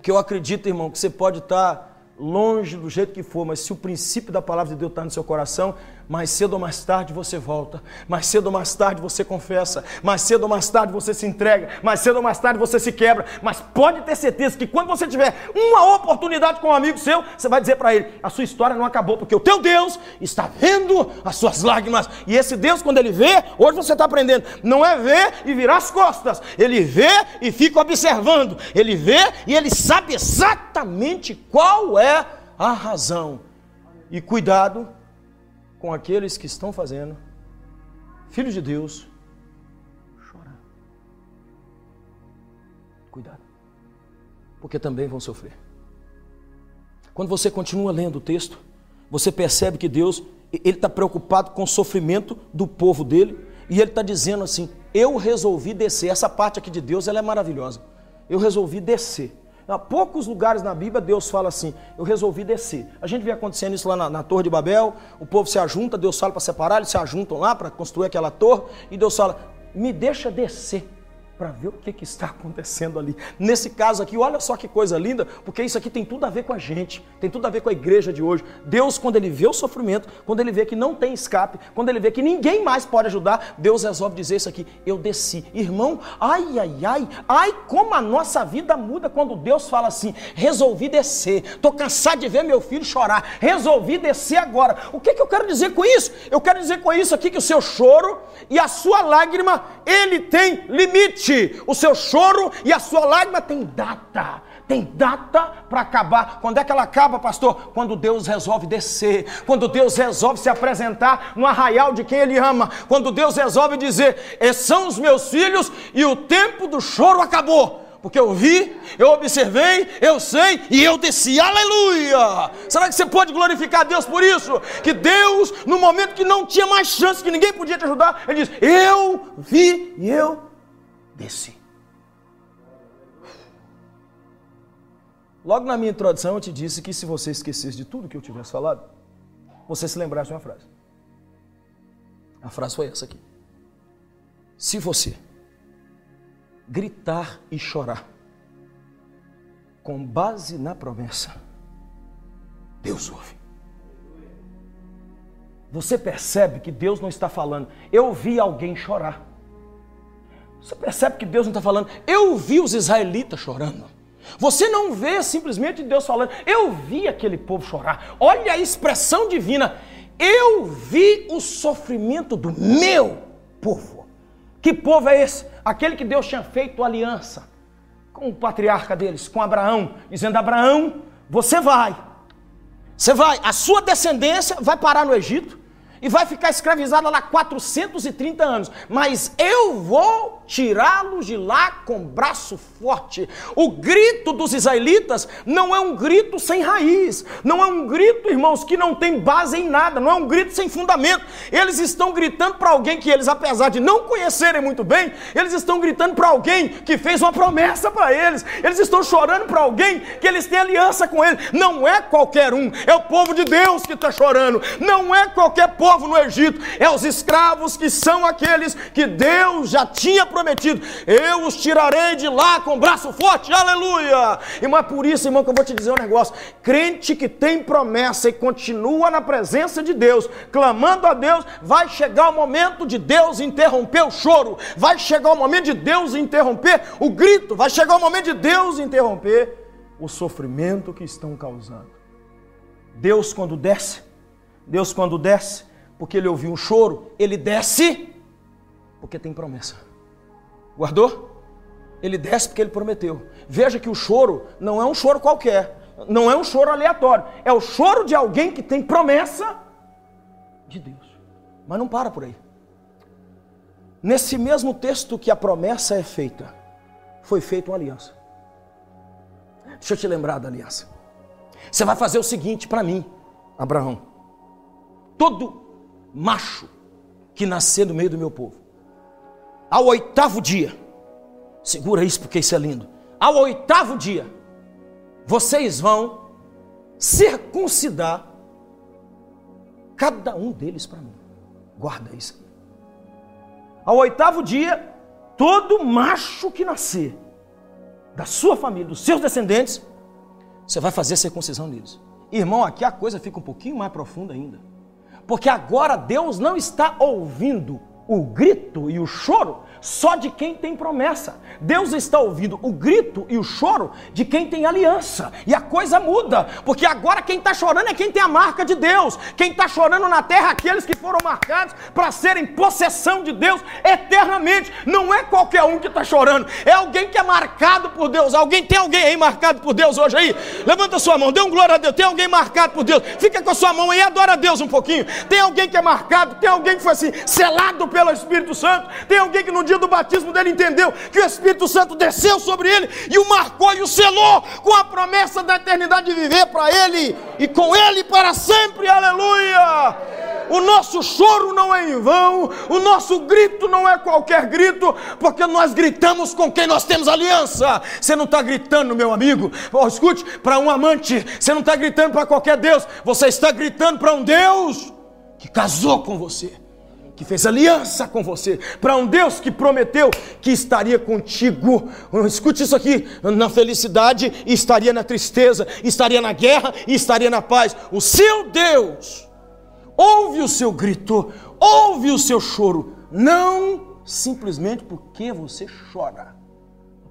Que 0.01 0.11
eu 0.11 0.17
acredito, 0.17 0.67
irmão, 0.67 0.91
que 0.91 0.99
você 0.99 1.09
pode 1.09 1.37
estar 1.37 2.11
longe 2.19 2.75
do 2.75 2.89
jeito 2.89 3.13
que 3.13 3.23
for, 3.23 3.45
mas 3.45 3.61
se 3.61 3.71
o 3.71 3.77
princípio 3.77 4.33
da 4.33 4.41
palavra 4.41 4.73
de 4.73 4.79
Deus 4.81 4.91
está 4.91 5.05
no 5.05 5.11
seu 5.11 5.23
coração, 5.23 5.75
mais 6.07 6.29
cedo 6.29 6.53
ou 6.53 6.59
mais 6.59 6.83
tarde 6.83 7.13
você 7.13 7.37
volta, 7.37 7.81
mais 8.07 8.25
cedo 8.25 8.47
ou 8.47 8.51
mais 8.51 8.75
tarde 8.75 9.01
você 9.01 9.23
confessa, 9.23 9.83
mais 10.01 10.21
cedo 10.21 10.43
ou 10.43 10.49
mais 10.49 10.69
tarde 10.69 10.91
você 10.91 11.13
se 11.13 11.25
entrega, 11.25 11.69
mais 11.81 12.01
cedo 12.01 12.17
ou 12.17 12.21
mais 12.21 12.37
tarde 12.39 12.59
você 12.59 12.79
se 12.79 12.91
quebra. 12.91 13.25
Mas 13.41 13.61
pode 13.73 14.01
ter 14.01 14.15
certeza 14.15 14.57
que 14.57 14.67
quando 14.67 14.87
você 14.87 15.07
tiver 15.07 15.33
uma 15.55 15.95
oportunidade 15.95 16.59
com 16.59 16.67
um 16.67 16.73
amigo 16.73 16.97
seu, 16.97 17.23
você 17.37 17.47
vai 17.47 17.61
dizer 17.61 17.77
para 17.77 17.95
ele: 17.95 18.07
a 18.21 18.29
sua 18.29 18.43
história 18.43 18.75
não 18.75 18.85
acabou, 18.85 19.17
porque 19.17 19.35
o 19.35 19.39
teu 19.39 19.61
Deus 19.61 19.99
está 20.19 20.49
vendo 20.59 21.09
as 21.23 21.35
suas 21.35 21.63
lágrimas. 21.63 22.09
E 22.27 22.35
esse 22.35 22.57
Deus, 22.57 22.81
quando 22.81 22.97
ele 22.97 23.11
vê, 23.11 23.43
hoje 23.57 23.75
você 23.75 23.93
está 23.93 24.05
aprendendo, 24.05 24.45
não 24.61 24.85
é 24.85 24.97
ver 24.97 25.33
e 25.45 25.53
virar 25.53 25.77
as 25.77 25.89
costas, 25.89 26.41
ele 26.57 26.81
vê 26.81 27.09
e 27.41 27.51
fica 27.51 27.79
observando, 27.79 28.57
ele 28.75 28.95
vê 28.95 29.19
e 29.47 29.55
ele 29.55 29.69
sabe 29.69 30.13
exatamente 30.13 31.33
qual 31.33 31.97
é 31.97 32.25
a 32.57 32.71
razão. 32.71 33.39
E 34.11 34.21
cuidado 34.21 34.87
com 35.83 35.91
aqueles 35.91 36.37
que 36.37 36.45
estão 36.45 36.71
fazendo, 36.71 37.17
filhos 38.29 38.53
de 38.53 38.61
Deus, 38.61 39.05
chorar. 40.31 40.57
Cuidado, 43.11 43.41
porque 44.61 44.79
também 44.79 45.09
vão 45.09 45.19
sofrer. 45.19 45.51
Quando 47.13 47.27
você 47.27 47.51
continua 47.51 47.91
lendo 47.91 48.15
o 48.15 48.21
texto, 48.21 48.57
você 49.11 49.29
percebe 49.29 49.77
que 49.77 49.89
Deus 49.89 50.23
ele 50.53 50.77
está 50.77 50.87
preocupado 50.87 51.51
com 51.51 51.63
o 51.63 51.67
sofrimento 51.67 52.39
do 52.53 52.65
povo 52.65 53.03
dele 53.03 53.45
e 53.69 53.81
ele 53.81 53.91
está 53.91 54.01
dizendo 54.01 54.45
assim: 54.45 54.69
eu 54.93 55.17
resolvi 55.17 55.73
descer. 55.73 56.09
Essa 56.09 56.29
parte 56.29 56.59
aqui 56.59 56.71
de 56.71 56.79
Deus 56.79 57.09
ela 57.09 57.19
é 57.19 57.21
maravilhosa. 57.21 57.81
Eu 58.29 58.39
resolvi 58.39 58.79
descer. 58.79 59.37
Há 59.67 59.79
poucos 59.79 60.27
lugares 60.27 60.61
na 60.61 60.75
Bíblia 60.75 60.99
Deus 60.99 61.29
fala 61.29 61.49
assim: 61.49 61.73
eu 61.97 62.03
resolvi 62.03 62.43
descer. 62.43 62.87
A 63.01 63.07
gente 63.07 63.23
vê 63.23 63.31
acontecendo 63.31 63.73
isso 63.73 63.87
lá 63.87 63.95
na, 63.95 64.09
na 64.09 64.23
Torre 64.23 64.43
de 64.43 64.49
Babel, 64.49 64.93
o 65.19 65.25
povo 65.25 65.47
se 65.47 65.57
ajunta, 65.57 65.97
Deus 65.97 66.19
fala 66.19 66.33
para 66.33 66.39
separar, 66.41 66.77
eles 66.77 66.89
se 66.89 66.97
ajuntam 66.97 67.37
lá 67.39 67.55
para 67.55 67.69
construir 67.69 68.07
aquela 68.07 68.29
torre, 68.29 68.63
e 68.91 68.97
Deus 68.97 69.15
fala: 69.15 69.39
me 69.73 69.93
deixa 69.93 70.29
descer 70.29 70.87
para 71.37 71.49
ver 71.49 71.69
o 71.69 71.71
que, 71.71 71.91
que, 71.91 72.03
está 72.03 72.27
acontecendo 72.37 72.99
ali. 72.99 73.15
Nesse 73.39 73.69
caso 73.71 74.03
aqui, 74.03 74.17
olha 74.17 74.39
só 74.39 74.55
que 74.55 74.67
coisa 74.67 74.97
linda, 74.97 75.25
porque 75.43 75.63
isso 75.63 75.77
aqui 75.77 75.89
tem 75.89 76.05
tudo 76.05 76.25
a 76.25 76.29
ver 76.29 76.43
com 76.43 76.53
a 76.53 76.57
gente, 76.57 77.03
tem 77.19 77.29
tudo 77.29 77.45
a 77.45 77.49
ver 77.49 77.61
com 77.61 77.69
a 77.69 77.71
igreja 77.71 78.13
de 78.13 78.21
hoje. 78.21 78.43
Deus, 78.65 78.97
quando 78.97 79.15
ele 79.15 79.29
vê 79.29 79.47
o 79.47 79.53
sofrimento, 79.53 80.07
quando 80.25 80.39
ele 80.39 80.51
vê 80.51 80.65
que 80.65 80.75
não 80.75 80.95
tem 80.95 81.13
escape, 81.13 81.59
quando 81.73 81.89
ele 81.89 81.99
vê 81.99 82.11
que 82.11 82.21
ninguém 82.21 82.63
mais 82.63 82.85
pode 82.85 83.07
ajudar, 83.07 83.55
Deus 83.57 83.83
resolve 83.83 84.15
dizer 84.15 84.35
isso 84.37 84.49
aqui: 84.49 84.65
eu 84.85 84.97
desci. 84.97 85.45
Irmão, 85.53 85.99
ai, 86.19 86.59
ai, 86.59 86.75
ai, 86.85 87.09
ai, 87.27 87.53
como 87.67 87.93
a 87.93 88.01
nossa 88.01 88.45
vida 88.45 88.77
muda 88.77 89.09
quando 89.09 89.35
Deus 89.35 89.69
fala 89.69 89.87
assim: 89.87 90.13
resolvi 90.35 90.89
descer, 90.89 91.43
estou 91.45 91.73
cansado 91.73 92.19
de 92.19 92.29
ver 92.29 92.43
meu 92.43 92.61
filho 92.61 92.85
chorar, 92.85 93.37
resolvi 93.39 93.97
descer 93.97 94.37
agora. 94.37 94.77
O 94.91 94.99
que, 94.99 95.13
que 95.13 95.21
eu 95.21 95.27
quero 95.27 95.47
dizer 95.47 95.73
com 95.73 95.83
isso? 95.83 96.11
Eu 96.29 96.39
quero 96.39 96.59
dizer 96.59 96.81
com 96.81 96.93
isso 96.93 97.15
aqui 97.15 97.29
que 97.29 97.37
o 97.37 97.41
seu 97.41 97.61
choro 97.61 98.19
e 98.49 98.59
a 98.59 98.67
sua 98.67 99.01
lágrima, 99.01 99.63
ele 99.85 100.19
tem 100.19 100.65
limite 100.67 101.22
o 101.65 101.73
seu 101.73 101.95
choro 101.95 102.51
e 102.65 102.73
a 102.73 102.79
sua 102.79 103.05
lágrima 103.05 103.41
tem 103.41 103.63
data. 103.63 104.41
Tem 104.67 104.89
data 104.93 105.51
para 105.69 105.81
acabar. 105.81 106.39
Quando 106.41 106.57
é 106.57 106.63
que 106.63 106.71
ela 106.71 106.83
acaba, 106.83 107.19
pastor? 107.19 107.71
Quando 107.73 107.95
Deus 107.95 108.27
resolve 108.27 108.65
descer. 108.65 109.25
Quando 109.45 109.67
Deus 109.67 109.95
resolve 109.95 110.39
se 110.39 110.49
apresentar 110.49 111.33
no 111.35 111.45
arraial 111.45 111.93
de 111.93 112.03
quem 112.03 112.19
Ele 112.19 112.37
ama. 112.37 112.69
Quando 112.87 113.11
Deus 113.11 113.35
resolve 113.35 113.77
dizer: 113.77 114.37
Esses 114.39 114.65
são 114.65 114.87
os 114.87 114.97
meus 114.97 115.29
filhos 115.29 115.71
e 115.93 116.05
o 116.05 116.15
tempo 116.15 116.67
do 116.67 116.79
choro 116.79 117.21
acabou 117.21 117.83
porque 118.03 118.19
eu 118.19 118.33
vi, 118.33 118.75
eu 118.99 119.11
observei, 119.11 119.87
eu 120.01 120.19
sei 120.19 120.59
e 120.69 120.83
eu 120.83 120.97
desci. 120.97 121.39
Aleluia! 121.39 122.51
Será 122.67 122.89
que 122.89 122.95
você 122.95 123.05
pode 123.05 123.31
glorificar 123.31 123.85
Deus 123.85 124.05
por 124.05 124.21
isso? 124.21 124.61
Que 124.83 124.91
Deus, 124.91 125.65
no 125.65 125.79
momento 125.79 126.13
que 126.13 126.25
não 126.25 126.45
tinha 126.45 126.67
mais 126.67 126.89
chance, 126.89 127.23
que 127.23 127.31
ninguém 127.31 127.53
podia 127.53 127.77
te 127.77 127.85
ajudar, 127.85 128.23
Ele 128.27 128.43
diz: 128.43 128.51
Eu 128.61 129.33
vi 129.37 129.95
e 129.97 130.09
eu 130.09 130.52
Logo 135.43 135.65
na 135.65 135.77
minha 135.77 135.91
introdução 135.91 136.35
eu 136.35 136.41
te 136.41 136.51
disse 136.51 136.81
que 136.81 136.93
se 136.93 137.05
você 137.05 137.31
esquecesse 137.31 137.75
de 137.75 137.83
tudo 137.83 138.07
que 138.07 138.15
eu 138.15 138.21
tivesse 138.21 138.51
falado, 138.51 138.89
você 139.67 139.87
se 139.87 139.99
lembrasse 139.99 140.29
de 140.29 140.33
uma 140.33 140.39
frase. 140.39 140.65
A 142.41 142.49
frase 142.49 142.75
foi 142.75 142.87
essa 142.87 143.05
aqui. 143.05 143.19
Se 144.57 144.79
você 144.79 145.17
gritar 146.67 147.39
e 147.51 147.59
chorar 147.59 148.07
com 149.81 150.05
base 150.05 150.57
na 150.57 150.73
promessa, 150.73 151.35
Deus 152.81 153.09
ouve. 153.09 153.35
Você 155.71 155.97
percebe 155.97 156.59
que 156.59 156.71
Deus 156.71 157.01
não 157.01 157.09
está 157.09 157.27
falando, 157.27 157.67
eu 157.91 158.13
vi 158.13 158.39
alguém 158.39 158.75
chorar. 158.75 159.32
Você 160.63 160.75
percebe 160.75 161.17
que 161.17 161.25
Deus 161.25 161.45
não 161.45 161.51
está 161.51 161.61
falando, 161.61 161.89
eu 162.07 162.37
vi 162.37 162.61
os 162.61 162.73
israelitas 162.73 163.39
chorando. 163.39 163.83
Você 164.39 164.69
não 164.69 164.93
vê 164.93 165.21
simplesmente 165.21 165.83
Deus 165.83 166.05
falando, 166.05 166.31
eu 166.45 166.71
vi 166.71 167.05
aquele 167.07 167.37
povo 167.37 167.65
chorar. 167.65 168.15
Olha 168.17 168.53
a 168.53 168.57
expressão 168.57 169.27
divina, 169.27 169.75
eu 170.17 170.63
vi 170.63 171.27
o 171.29 171.41
sofrimento 171.41 172.37
do 172.37 172.51
meu 172.51 173.17
povo. 173.59 174.07
Que 174.61 174.73
povo 174.73 175.09
é 175.09 175.21
esse? 175.21 175.45
Aquele 175.65 175.97
que 175.97 176.05
Deus 176.05 176.25
tinha 176.25 176.41
feito 176.41 176.81
aliança 176.81 177.49
com 178.13 178.29
o 178.29 178.33
patriarca 178.33 178.95
deles, 178.95 179.27
com 179.27 179.41
Abraão, 179.41 179.95
dizendo: 180.09 180.37
Abraão, 180.37 181.01
você 181.29 181.59
vai, 181.59 181.93
Você 182.95 183.13
vai, 183.13 183.37
a 183.43 183.51
sua 183.51 183.81
descendência 183.81 184.55
vai 184.61 184.77
parar 184.77 185.05
no 185.05 185.13
Egito 185.13 185.59
e 186.03 186.09
vai 186.09 186.25
ficar 186.25 186.49
escravizada 186.49 187.09
lá 187.09 187.21
430 187.21 188.43
anos, 188.43 188.69
mas 188.89 189.31
eu 189.37 189.79
vou 189.79 190.43
tirá-los 190.45 191.25
de 191.25 191.37
lá 191.37 191.71
com 191.85 192.03
braço 192.03 192.59
forte. 192.79 193.29
O 193.55 193.71
grito 193.71 194.33
dos 194.33 194.53
israelitas 194.53 195.29
não 195.45 195.73
é 195.73 195.79
um 195.79 195.95
grito 195.95 196.37
sem 196.39 196.61
raiz, 196.61 197.23
não 197.41 197.63
é 197.63 197.67
um 197.67 197.87
grito, 197.87 198.29
irmãos, 198.29 198.65
que 198.65 198.75
não 198.75 198.93
tem 198.93 199.17
base 199.17 199.57
em 199.57 199.69
nada, 199.69 200.01
não 200.01 200.11
é 200.11 200.15
um 200.15 200.27
grito 200.27 200.53
sem 200.53 200.67
fundamento. 200.67 201.25
Eles 201.49 201.79
estão 201.79 202.11
gritando 202.11 202.55
para 202.55 202.71
alguém 202.71 202.99
que 202.99 203.09
eles, 203.09 203.29
apesar 203.29 203.69
de 203.69 203.79
não 203.79 204.01
conhecerem 204.01 204.61
muito 204.61 204.83
bem, 204.83 205.13
eles 205.33 205.53
estão 205.53 205.79
gritando 205.79 206.15
para 206.15 206.27
alguém 206.27 206.67
que 206.67 206.97
fez 206.97 207.21
uma 207.21 207.31
promessa 207.31 207.89
para 207.89 208.13
eles. 208.13 208.45
Eles 208.61 208.77
estão 208.77 209.01
chorando 209.01 209.45
para 209.45 209.61
alguém 209.61 210.01
que 210.19 210.27
eles 210.27 210.47
têm 210.47 210.59
aliança 210.59 211.07
com 211.07 211.23
ele. 211.23 211.37
Não 211.53 211.87
é 211.87 212.01
qualquer 212.01 212.53
um, 212.53 212.69
é 212.85 212.93
o 212.93 213.03
povo 213.03 213.33
de 213.33 213.45
Deus 213.45 213.83
que 213.83 213.93
está 213.93 214.11
chorando. 214.11 214.61
Não 214.81 215.15
é 215.15 215.27
qualquer 215.27 215.69
povo 215.69 215.92
no 216.01 216.17
Egito, 216.17 216.59
é 216.79 216.89
os 216.89 217.03
escravos 217.03 217.77
que 217.77 217.89
são 217.89 218.25
aqueles 218.25 218.73
que 218.93 219.05
Deus 219.05 219.69
já 219.69 219.85
tinha 219.85 220.25
prometido: 220.25 220.85
eu 221.05 221.45
os 221.45 221.55
tirarei 221.55 222.15
de 222.15 222.27
lá 222.27 222.59
com 222.61 222.79
braço 222.79 223.13
forte, 223.13 223.51
aleluia! 223.51 224.39
E 224.61 224.67
mas 224.67 224.85
por 224.87 225.05
isso, 225.05 225.27
irmão, 225.27 225.43
que 225.43 225.49
eu 225.49 225.53
vou 225.55 225.65
te 225.65 225.73
dizer 225.73 225.91
um 225.91 225.95
negócio: 225.95 226.33
crente 226.61 227.15
que 227.15 227.29
tem 227.29 227.63
promessa 227.63 228.29
e 228.29 228.33
continua 228.33 229.09
na 229.09 229.21
presença 229.21 229.81
de 229.83 229.93
Deus, 229.93 230.29
clamando 230.51 231.07
a 231.07 231.13
Deus, 231.13 231.45
vai 231.61 231.87
chegar 231.89 232.29
o 232.29 232.33
momento 232.33 232.85
de 232.85 232.97
Deus 232.97 233.39
interromper 233.39 234.03
o 234.03 234.11
choro, 234.11 234.57
vai 234.75 234.97
chegar 234.97 235.31
o 235.31 235.35
momento 235.35 235.65
de 235.65 235.73
Deus 235.73 236.15
interromper 236.15 236.81
o 236.99 237.09
grito, 237.09 237.55
vai 237.55 237.69
chegar 237.69 237.95
o 237.95 237.99
momento 237.99 238.25
de 238.25 238.33
Deus 238.33 238.79
interromper 238.79 239.63
o 239.99 240.07
sofrimento 240.07 240.93
que 240.93 241.03
estão 241.03 241.35
causando. 241.35 241.91
Deus, 242.95 243.33
quando 243.33 243.55
desce, 243.55 244.01
Deus, 244.65 244.93
quando 244.93 245.17
desce, 245.17 245.65
porque 245.97 246.17
ele 246.17 246.27
ouviu 246.27 246.51
um 246.51 246.57
choro, 246.57 247.11
ele 247.17 247.37
desce 247.37 248.13
porque 248.99 249.19
tem 249.19 249.33
promessa. 249.33 249.75
Guardou? 250.77 251.29
Ele 252.01 252.17
desce 252.17 252.49
porque 252.49 252.61
ele 252.61 252.71
prometeu. 252.71 253.27
Veja 253.47 253.79
que 253.79 253.89
o 253.89 253.95
choro 253.95 254.47
não 254.59 254.81
é 254.81 254.85
um 254.85 254.93
choro 254.93 255.19
qualquer, 255.19 255.77
não 256.07 256.29
é 256.29 256.35
um 256.35 256.43
choro 256.43 256.71
aleatório, 256.71 257.25
é 257.45 257.53
o 257.53 257.61
choro 257.61 258.05
de 258.05 258.15
alguém 258.15 258.51
que 258.51 258.63
tem 258.63 258.81
promessa 258.81 259.57
de 260.67 260.79
Deus. 260.79 261.17
Mas 261.67 261.79
não 261.79 261.87
para 261.87 262.09
por 262.11 262.23
aí. 262.23 262.35
Nesse 264.01 264.37
mesmo 264.37 264.73
texto 264.73 265.17
que 265.17 265.31
a 265.31 265.35
promessa 265.35 265.95
é 265.95 266.03
feita, 266.03 266.53
foi 267.21 267.39
feita 267.39 267.71
uma 267.71 267.77
aliança. 267.77 268.13
Deixa 269.79 269.93
eu 269.93 269.97
te 269.97 270.07
lembrar 270.07 270.39
da 270.39 270.49
aliança. 270.49 270.89
Você 271.71 271.85
vai 271.85 271.95
fazer 271.95 272.19
o 272.19 272.23
seguinte 272.23 272.67
para 272.67 272.83
mim, 272.83 273.05
Abraão. 273.57 274.01
Todo 275.17 275.62
macho 276.13 276.69
que 277.33 277.45
nascer 277.45 277.85
no 277.85 277.93
meio 277.93 278.09
do 278.09 278.17
meu 278.17 278.29
povo, 278.29 278.55
ao 279.69 279.85
oitavo 279.85 280.39
dia, 280.39 280.77
segura 281.63 282.03
isso 282.03 282.19
porque 282.19 282.39
isso 282.39 282.53
é 282.53 282.57
lindo. 282.59 282.87
Ao 283.19 283.35
oitavo 283.37 283.97
dia, 283.97 284.27
vocês 285.25 285.79
vão 285.79 286.29
circuncidar 286.99 288.27
cada 289.95 290.35
um 290.35 290.51
deles 290.51 290.85
para 290.85 290.99
mim. 290.99 291.13
Guarda 291.77 292.15
isso. 292.15 292.43
Ao 293.85 293.95
oitavo 293.97 294.43
dia, 294.43 294.77
todo 295.37 295.83
macho 295.83 296.51
que 296.51 296.63
nascer 296.63 297.17
da 298.15 298.25
sua 298.25 298.55
família, 298.55 298.87
dos 298.87 299.01
seus 299.01 299.19
descendentes, 299.19 299.81
você 300.67 300.79
vai 300.79 300.91
fazer 300.91 301.15
a 301.15 301.17
circuncisão 301.17 301.67
neles. 301.67 301.99
Irmão, 302.31 302.63
aqui 302.63 302.85
a 302.85 302.91
coisa 302.91 303.19
fica 303.19 303.39
um 303.39 303.41
pouquinho 303.41 303.77
mais 303.77 303.91
profunda 303.91 304.33
ainda. 304.33 304.59
Porque 305.25 305.49
agora 305.49 305.95
Deus 305.95 306.39
não 306.39 306.55
está 306.55 306.95
ouvindo 306.99 307.79
o 308.07 308.23
grito 308.23 308.89
e 308.89 308.99
o 308.99 309.05
choro 309.05 309.62
só 309.83 310.15
de 310.15 310.31
quem 310.31 310.55
tem 310.55 310.77
promessa. 310.77 311.39
Deus 311.59 311.91
está 311.91 312.17
ouvindo 312.17 312.57
o 312.61 312.71
grito 312.71 313.25
e 313.29 313.37
o 313.37 313.43
choro 313.43 313.91
de 314.13 314.23
quem 314.23 314.47
tem 314.47 314.65
aliança. 314.65 315.31
E 315.45 315.53
a 315.53 315.59
coisa 315.59 315.99
muda, 315.99 316.47
porque 316.63 316.85
agora 316.85 317.21
quem 317.21 317.37
está 317.37 317.53
chorando 317.53 317.89
é 317.89 317.93
quem 317.93 318.09
tem 318.09 318.21
a 318.21 318.27
marca 318.27 318.63
de 318.63 318.75
Deus. 318.75 319.19
Quem 319.35 319.51
está 319.51 319.67
chorando 319.67 320.07
na 320.07 320.23
terra, 320.23 320.51
aqueles 320.51 320.85
que 320.85 320.95
foram 320.95 321.19
marcados 321.21 321.75
para 321.93 322.11
serem 322.11 322.45
possessão 322.45 323.23
de 323.23 323.33
Deus 323.33 323.61
eternamente. 323.83 324.71
Não 324.85 325.13
é 325.13 325.23
qualquer 325.23 325.63
um 325.63 325.77
que 325.77 325.87
está 325.87 326.03
chorando, 326.03 326.47
é 326.65 326.71
alguém 326.71 327.09
que 327.09 327.17
é 327.17 327.23
marcado 327.23 327.89
por 327.89 328.07
Deus. 328.07 328.33
Alguém 328.33 328.65
tem 328.65 328.77
alguém 328.77 329.03
aí 329.03 329.17
marcado 329.17 329.59
por 329.59 329.73
Deus 329.73 329.97
hoje 329.97 330.15
aí? 330.15 330.35
Levanta 330.65 330.97
sua 330.97 331.17
mão, 331.17 331.31
dê 331.31 331.41
um 331.41 331.49
glória 331.49 331.75
a 331.75 331.77
Deus. 331.77 331.93
Tem 331.93 332.05
alguém 332.05 332.29
marcado 332.29 332.73
por 332.73 332.85
Deus? 332.85 333.03
Fica 333.19 333.41
com 333.41 333.49
a 333.49 333.55
sua 333.55 333.73
mão 333.73 333.91
aí, 333.91 334.01
adora 334.01 334.33
a 334.33 334.37
Deus 334.37 334.61
um 334.61 334.67
pouquinho. 334.67 335.05
Tem 335.27 335.41
alguém 335.41 335.67
que 335.67 335.75
é 335.75 335.81
marcado, 335.81 336.35
tem 336.35 336.49
alguém 336.49 336.77
que 336.77 336.83
foi 336.83 336.93
assim, 336.93 337.11
selado 337.25 337.85
pelo 337.89 338.11
Espírito 338.11 338.55
Santo. 338.55 338.87
Tem 339.09 339.17
alguém 339.17 339.43
que 339.43 339.51
no 339.51 339.63
dia 339.63 339.72
dia 339.73 339.79
do 339.79 339.87
batismo 339.87 340.31
dele 340.31 340.51
entendeu 340.51 340.91
que 341.11 341.19
o 341.19 341.25
Espírito 341.25 341.67
Santo 341.67 341.95
desceu 341.95 342.39
sobre 342.39 342.69
ele 342.69 342.89
e 343.09 343.17
o 343.17 343.27
marcou 343.27 343.73
e 343.73 343.81
o 343.81 343.87
selou 343.87 344.41
com 344.61 344.73
a 344.73 344.83
promessa 344.83 345.41
da 345.41 345.55
eternidade 345.55 346.13
de 346.13 346.19
viver 346.19 346.45
para 346.47 346.71
ele 346.71 347.15
e 347.39 347.47
com 347.47 347.75
ele 347.75 348.03
para 348.03 348.33
sempre. 348.33 348.87
Aleluia! 348.87 349.97
O 350.49 350.59
nosso 350.59 351.01
choro 351.01 351.53
não 351.53 351.73
é 351.73 351.89
em 351.89 352.01
vão, 352.01 352.49
o 352.69 352.79
nosso 352.79 353.19
grito 353.21 353.67
não 353.67 353.89
é 353.89 353.97
qualquer 353.97 354.45
grito, 354.47 354.93
porque 355.19 355.47
nós 355.47 355.73
gritamos 355.73 356.33
com 356.33 356.51
quem 356.51 356.67
nós 356.67 356.83
temos 356.83 357.07
aliança. 357.07 357.81
Você 357.99 358.15
não 358.15 358.25
está 358.25 358.41
gritando, 358.41 358.95
meu 358.95 359.13
amigo, 359.13 359.51
oh, 359.71 359.87
escute, 359.87 360.23
para 360.39 360.59
um 360.59 360.69
amante, 360.69 361.25
você 361.39 361.53
não 361.53 361.61
está 361.61 361.75
gritando 361.75 362.11
para 362.11 362.25
qualquer 362.25 362.57
Deus, 362.57 362.85
você 363.03 363.27
está 363.27 363.51
gritando 363.51 363.99
para 363.99 364.13
um 364.13 364.23
Deus 364.23 364.93
que 365.39 365.49
casou 365.49 366.03
com 366.03 366.17
você 366.17 366.62
que 367.23 367.29
fez 367.29 367.45
aliança 367.45 368.07
com 368.07 368.21
você, 368.21 368.59
para 368.79 368.95
um 368.97 369.07
Deus 369.07 369.39
que 369.39 369.49
prometeu 369.49 370.11
que 370.41 370.51
estaria 370.51 370.99
contigo. 370.99 371.89
Escute 372.25 372.63
isso 372.63 372.75
aqui: 372.75 373.07
na 373.23 373.49
felicidade 373.49 374.31
estaria 374.45 374.93
na 374.93 375.03
tristeza, 375.03 375.65
estaria 375.83 376.21
na 376.21 376.33
guerra 376.33 376.73
e 376.85 376.93
estaria 376.93 377.29
na 377.29 377.41
paz. 377.41 377.75
O 377.91 378.01
seu 378.01 378.49
Deus 378.49 379.27
ouve 379.97 380.41
o 380.41 380.47
seu 380.47 380.71
grito, 380.71 381.31
ouve 381.59 382.11
o 382.11 382.19
seu 382.19 382.39
choro, 382.39 382.95
não 383.11 383.99
simplesmente 384.05 384.83
porque 384.83 385.31
você 385.31 385.65
chora, 385.91 386.35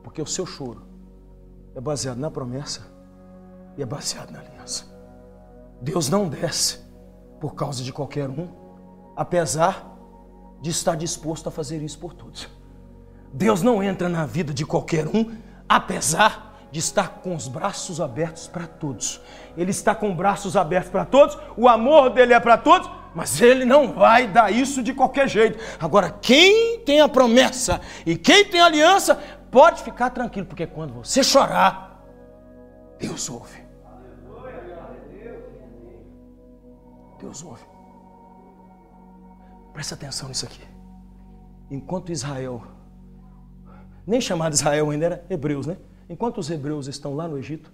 porque 0.03 0.21
o 0.21 0.27
seu 0.27 0.45
choro 0.45 0.83
é 1.75 1.81
baseado 1.81 2.19
na 2.19 2.31
promessa 2.31 2.83
e 3.79 3.83
é 3.83 3.87
baseado 3.87 4.31
na 4.31 4.41
aliança. 4.41 4.85
Deus 5.81 6.09
não 6.09 6.29
desce 6.29 6.81
por 7.41 7.55
causa 7.55 7.83
de 7.83 7.93
qualquer 7.93 8.29
um, 8.29 8.49
apesar 9.17 9.92
de 10.63 10.71
estar 10.71 10.97
disposto 10.97 11.49
a 11.49 11.51
fazer 11.51 11.83
isso 11.83 11.99
por 11.99 12.15
todos. 12.15 12.49
Deus 13.33 13.63
não 13.63 13.83
entra 13.83 14.09
na 14.09 14.25
vida 14.25 14.55
de 14.55 14.65
qualquer 14.65 15.09
um, 15.09 15.37
apesar 15.69 16.53
de 16.71 16.79
estar 16.79 17.21
com 17.21 17.35
os 17.35 17.49
braços 17.49 18.01
abertos 18.01 18.47
para 18.47 18.67
todos. 18.67 19.21
Ele 19.57 19.73
está 19.73 19.95
com 19.95 20.15
braços 20.15 20.57
abertos 20.57 20.91
para 20.91 21.05
todos, 21.05 21.37
o 21.57 21.69
amor 21.69 22.11
dele 22.11 22.33
é 22.33 22.41
para 22.41 22.57
todos, 22.57 22.89
mas 23.15 23.43
ele 23.43 23.65
não 23.65 23.93
vai 23.93 24.27
dar 24.29 24.53
isso 24.53 24.83
de 24.83 24.95
qualquer 24.95 25.29
jeito. 25.29 25.59
Agora, 25.81 26.11
quem 26.11 26.81
tem 26.81 27.01
a 27.01 27.09
promessa 27.09 27.81
e 28.07 28.17
quem 28.17 28.45
tem 28.45 28.61
a 28.61 28.67
aliança, 28.67 29.17
pode 29.51 29.83
ficar 29.83 30.11
tranquilo, 30.11 30.47
porque 30.47 30.67
quando 30.67 30.95
você 30.95 31.23
chorar, 31.23 32.03
Deus 32.99 33.29
ouve. 33.29 33.61
Deus 37.21 37.45
ouve. 37.45 37.72
Presta 39.73 39.95
atenção 39.95 40.29
nisso 40.29 40.45
aqui. 40.45 40.61
Enquanto 41.71 42.13
Israel, 42.13 42.63
nem 44.07 44.21
chamado 44.21 44.53
Israel 44.53 44.91
ainda 44.91 45.07
era 45.07 45.27
hebreus, 45.31 45.67
né? 45.67 45.77
Enquanto 46.09 46.39
os 46.39 46.51
hebreus 46.51 46.87
estão 46.87 47.15
lá 47.15 47.27
no 47.27 47.39
Egito, 47.39 47.73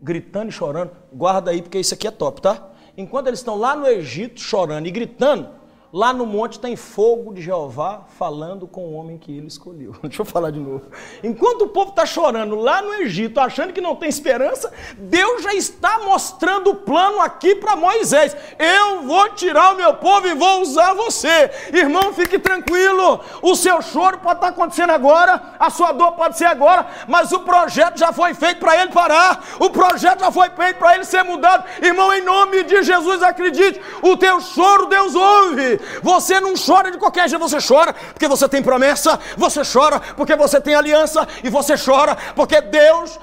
gritando 0.00 0.48
e 0.48 0.52
chorando, 0.52 0.92
guarda 1.12 1.50
aí 1.50 1.60
porque 1.60 1.78
isso 1.78 1.94
aqui 1.94 2.06
é 2.06 2.10
top, 2.10 2.40
tá? 2.40 2.70
Enquanto 2.96 3.26
eles 3.26 3.40
estão 3.40 3.56
lá 3.56 3.76
no 3.76 3.86
Egito 3.86 4.40
chorando 4.40 4.86
e 4.86 4.90
gritando, 4.90 5.50
Lá 5.96 6.12
no 6.12 6.26
monte 6.26 6.60
tem 6.60 6.76
fogo 6.76 7.32
de 7.32 7.40
Jeová 7.40 8.02
falando 8.18 8.68
com 8.68 8.82
o 8.82 8.92
homem 8.92 9.16
que 9.16 9.34
ele 9.34 9.46
escolheu. 9.46 9.94
Deixa 10.04 10.20
eu 10.20 10.26
falar 10.26 10.50
de 10.50 10.60
novo. 10.60 10.82
Enquanto 11.24 11.62
o 11.62 11.68
povo 11.68 11.88
está 11.88 12.04
chorando 12.04 12.54
lá 12.54 12.82
no 12.82 12.92
Egito, 12.96 13.40
achando 13.40 13.72
que 13.72 13.80
não 13.80 13.96
tem 13.96 14.06
esperança, 14.06 14.70
Deus 14.98 15.42
já 15.42 15.54
está 15.54 16.00
mostrando 16.00 16.68
o 16.68 16.74
plano 16.74 17.18
aqui 17.22 17.54
para 17.54 17.76
Moisés. 17.76 18.36
Eu 18.58 19.04
vou 19.04 19.30
tirar 19.30 19.72
o 19.72 19.76
meu 19.76 19.94
povo 19.94 20.28
e 20.28 20.34
vou 20.34 20.60
usar 20.60 20.92
você. 20.92 21.50
Irmão, 21.72 22.12
fique 22.12 22.38
tranquilo. 22.38 23.18
O 23.40 23.56
seu 23.56 23.80
choro 23.80 24.18
pode 24.18 24.36
estar 24.36 24.48
tá 24.48 24.52
acontecendo 24.52 24.90
agora, 24.90 25.54
a 25.58 25.70
sua 25.70 25.92
dor 25.92 26.12
pode 26.12 26.36
ser 26.36 26.44
agora, 26.44 26.86
mas 27.08 27.32
o 27.32 27.40
projeto 27.40 27.98
já 27.98 28.12
foi 28.12 28.34
feito 28.34 28.60
para 28.60 28.82
ele 28.82 28.92
parar. 28.92 29.42
O 29.58 29.70
projeto 29.70 30.20
já 30.20 30.30
foi 30.30 30.50
feito 30.50 30.76
para 30.76 30.94
ele 30.94 31.06
ser 31.06 31.22
mudado. 31.22 31.64
Irmão, 31.80 32.12
em 32.12 32.22
nome 32.22 32.64
de 32.64 32.82
Jesus, 32.82 33.22
acredite, 33.22 33.80
o 34.02 34.14
teu 34.14 34.42
choro 34.42 34.88
Deus 34.88 35.14
ouve. 35.14 35.85
Você 36.02 36.40
não 36.40 36.54
chora 36.54 36.90
de 36.90 36.98
qualquer 36.98 37.28
jeito, 37.28 37.46
você 37.48 37.58
chora 37.66 37.92
porque 37.92 38.28
você 38.28 38.48
tem 38.48 38.62
promessa, 38.62 39.18
você 39.36 39.62
chora 39.62 40.00
porque 40.00 40.34
você 40.36 40.60
tem 40.60 40.74
aliança 40.74 41.26
e 41.42 41.50
você 41.50 41.74
chora 41.76 42.16
porque 42.34 42.60
Deus 42.60 43.18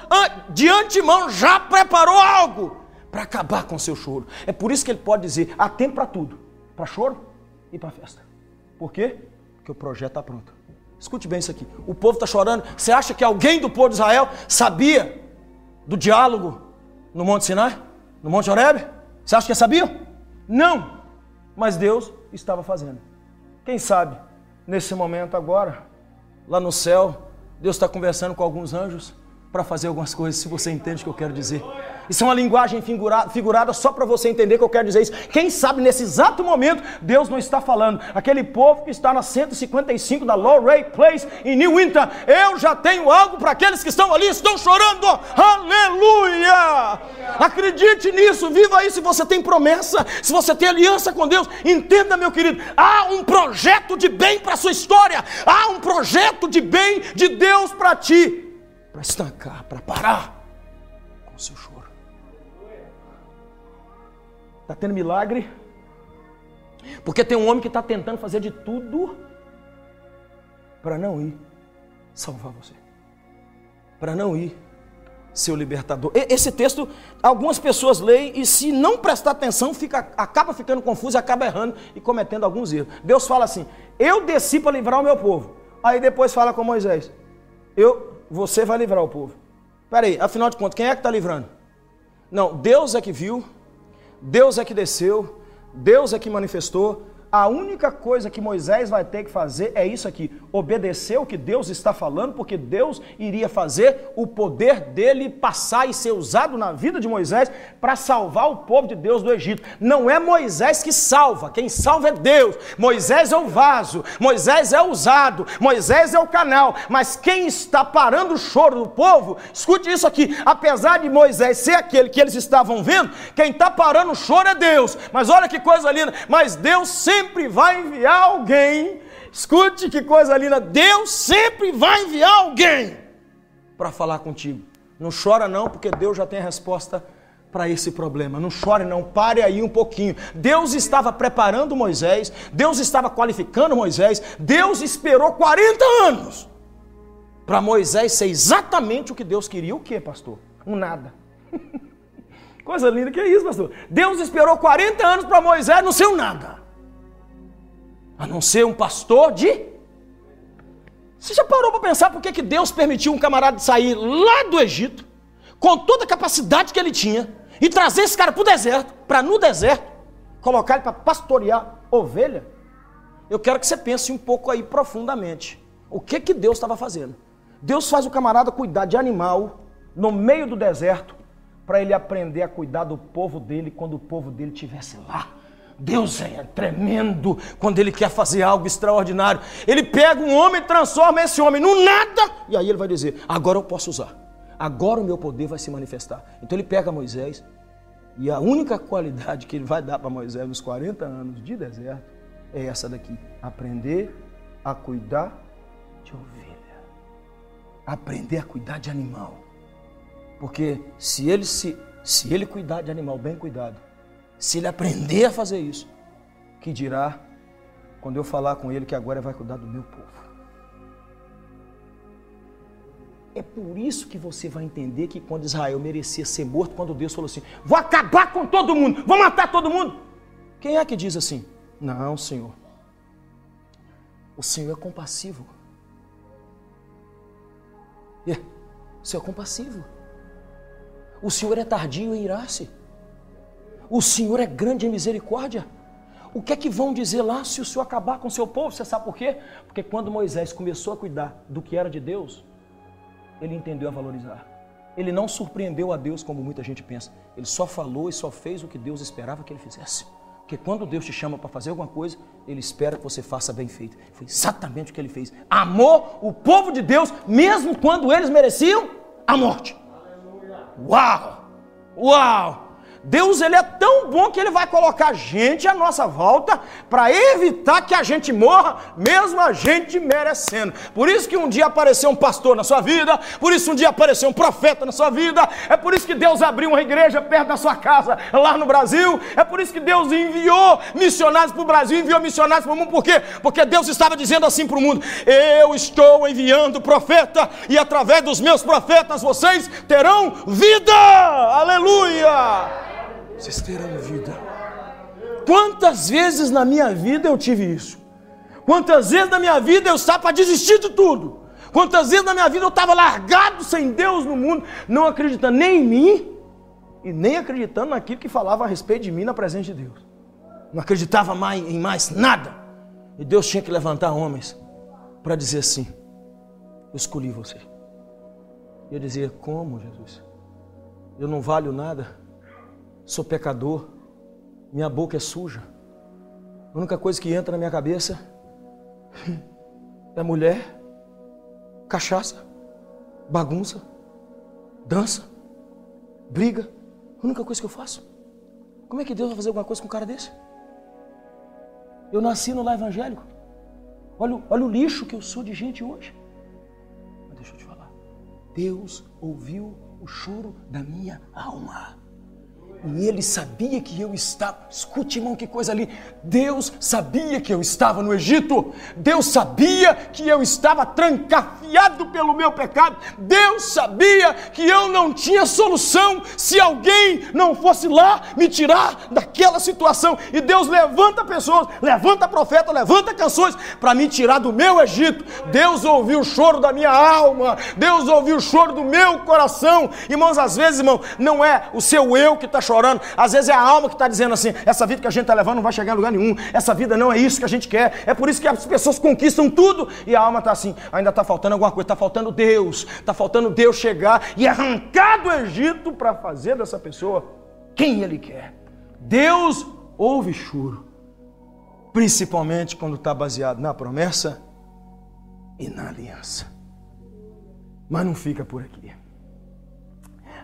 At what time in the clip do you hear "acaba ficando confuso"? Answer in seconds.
80.15-81.17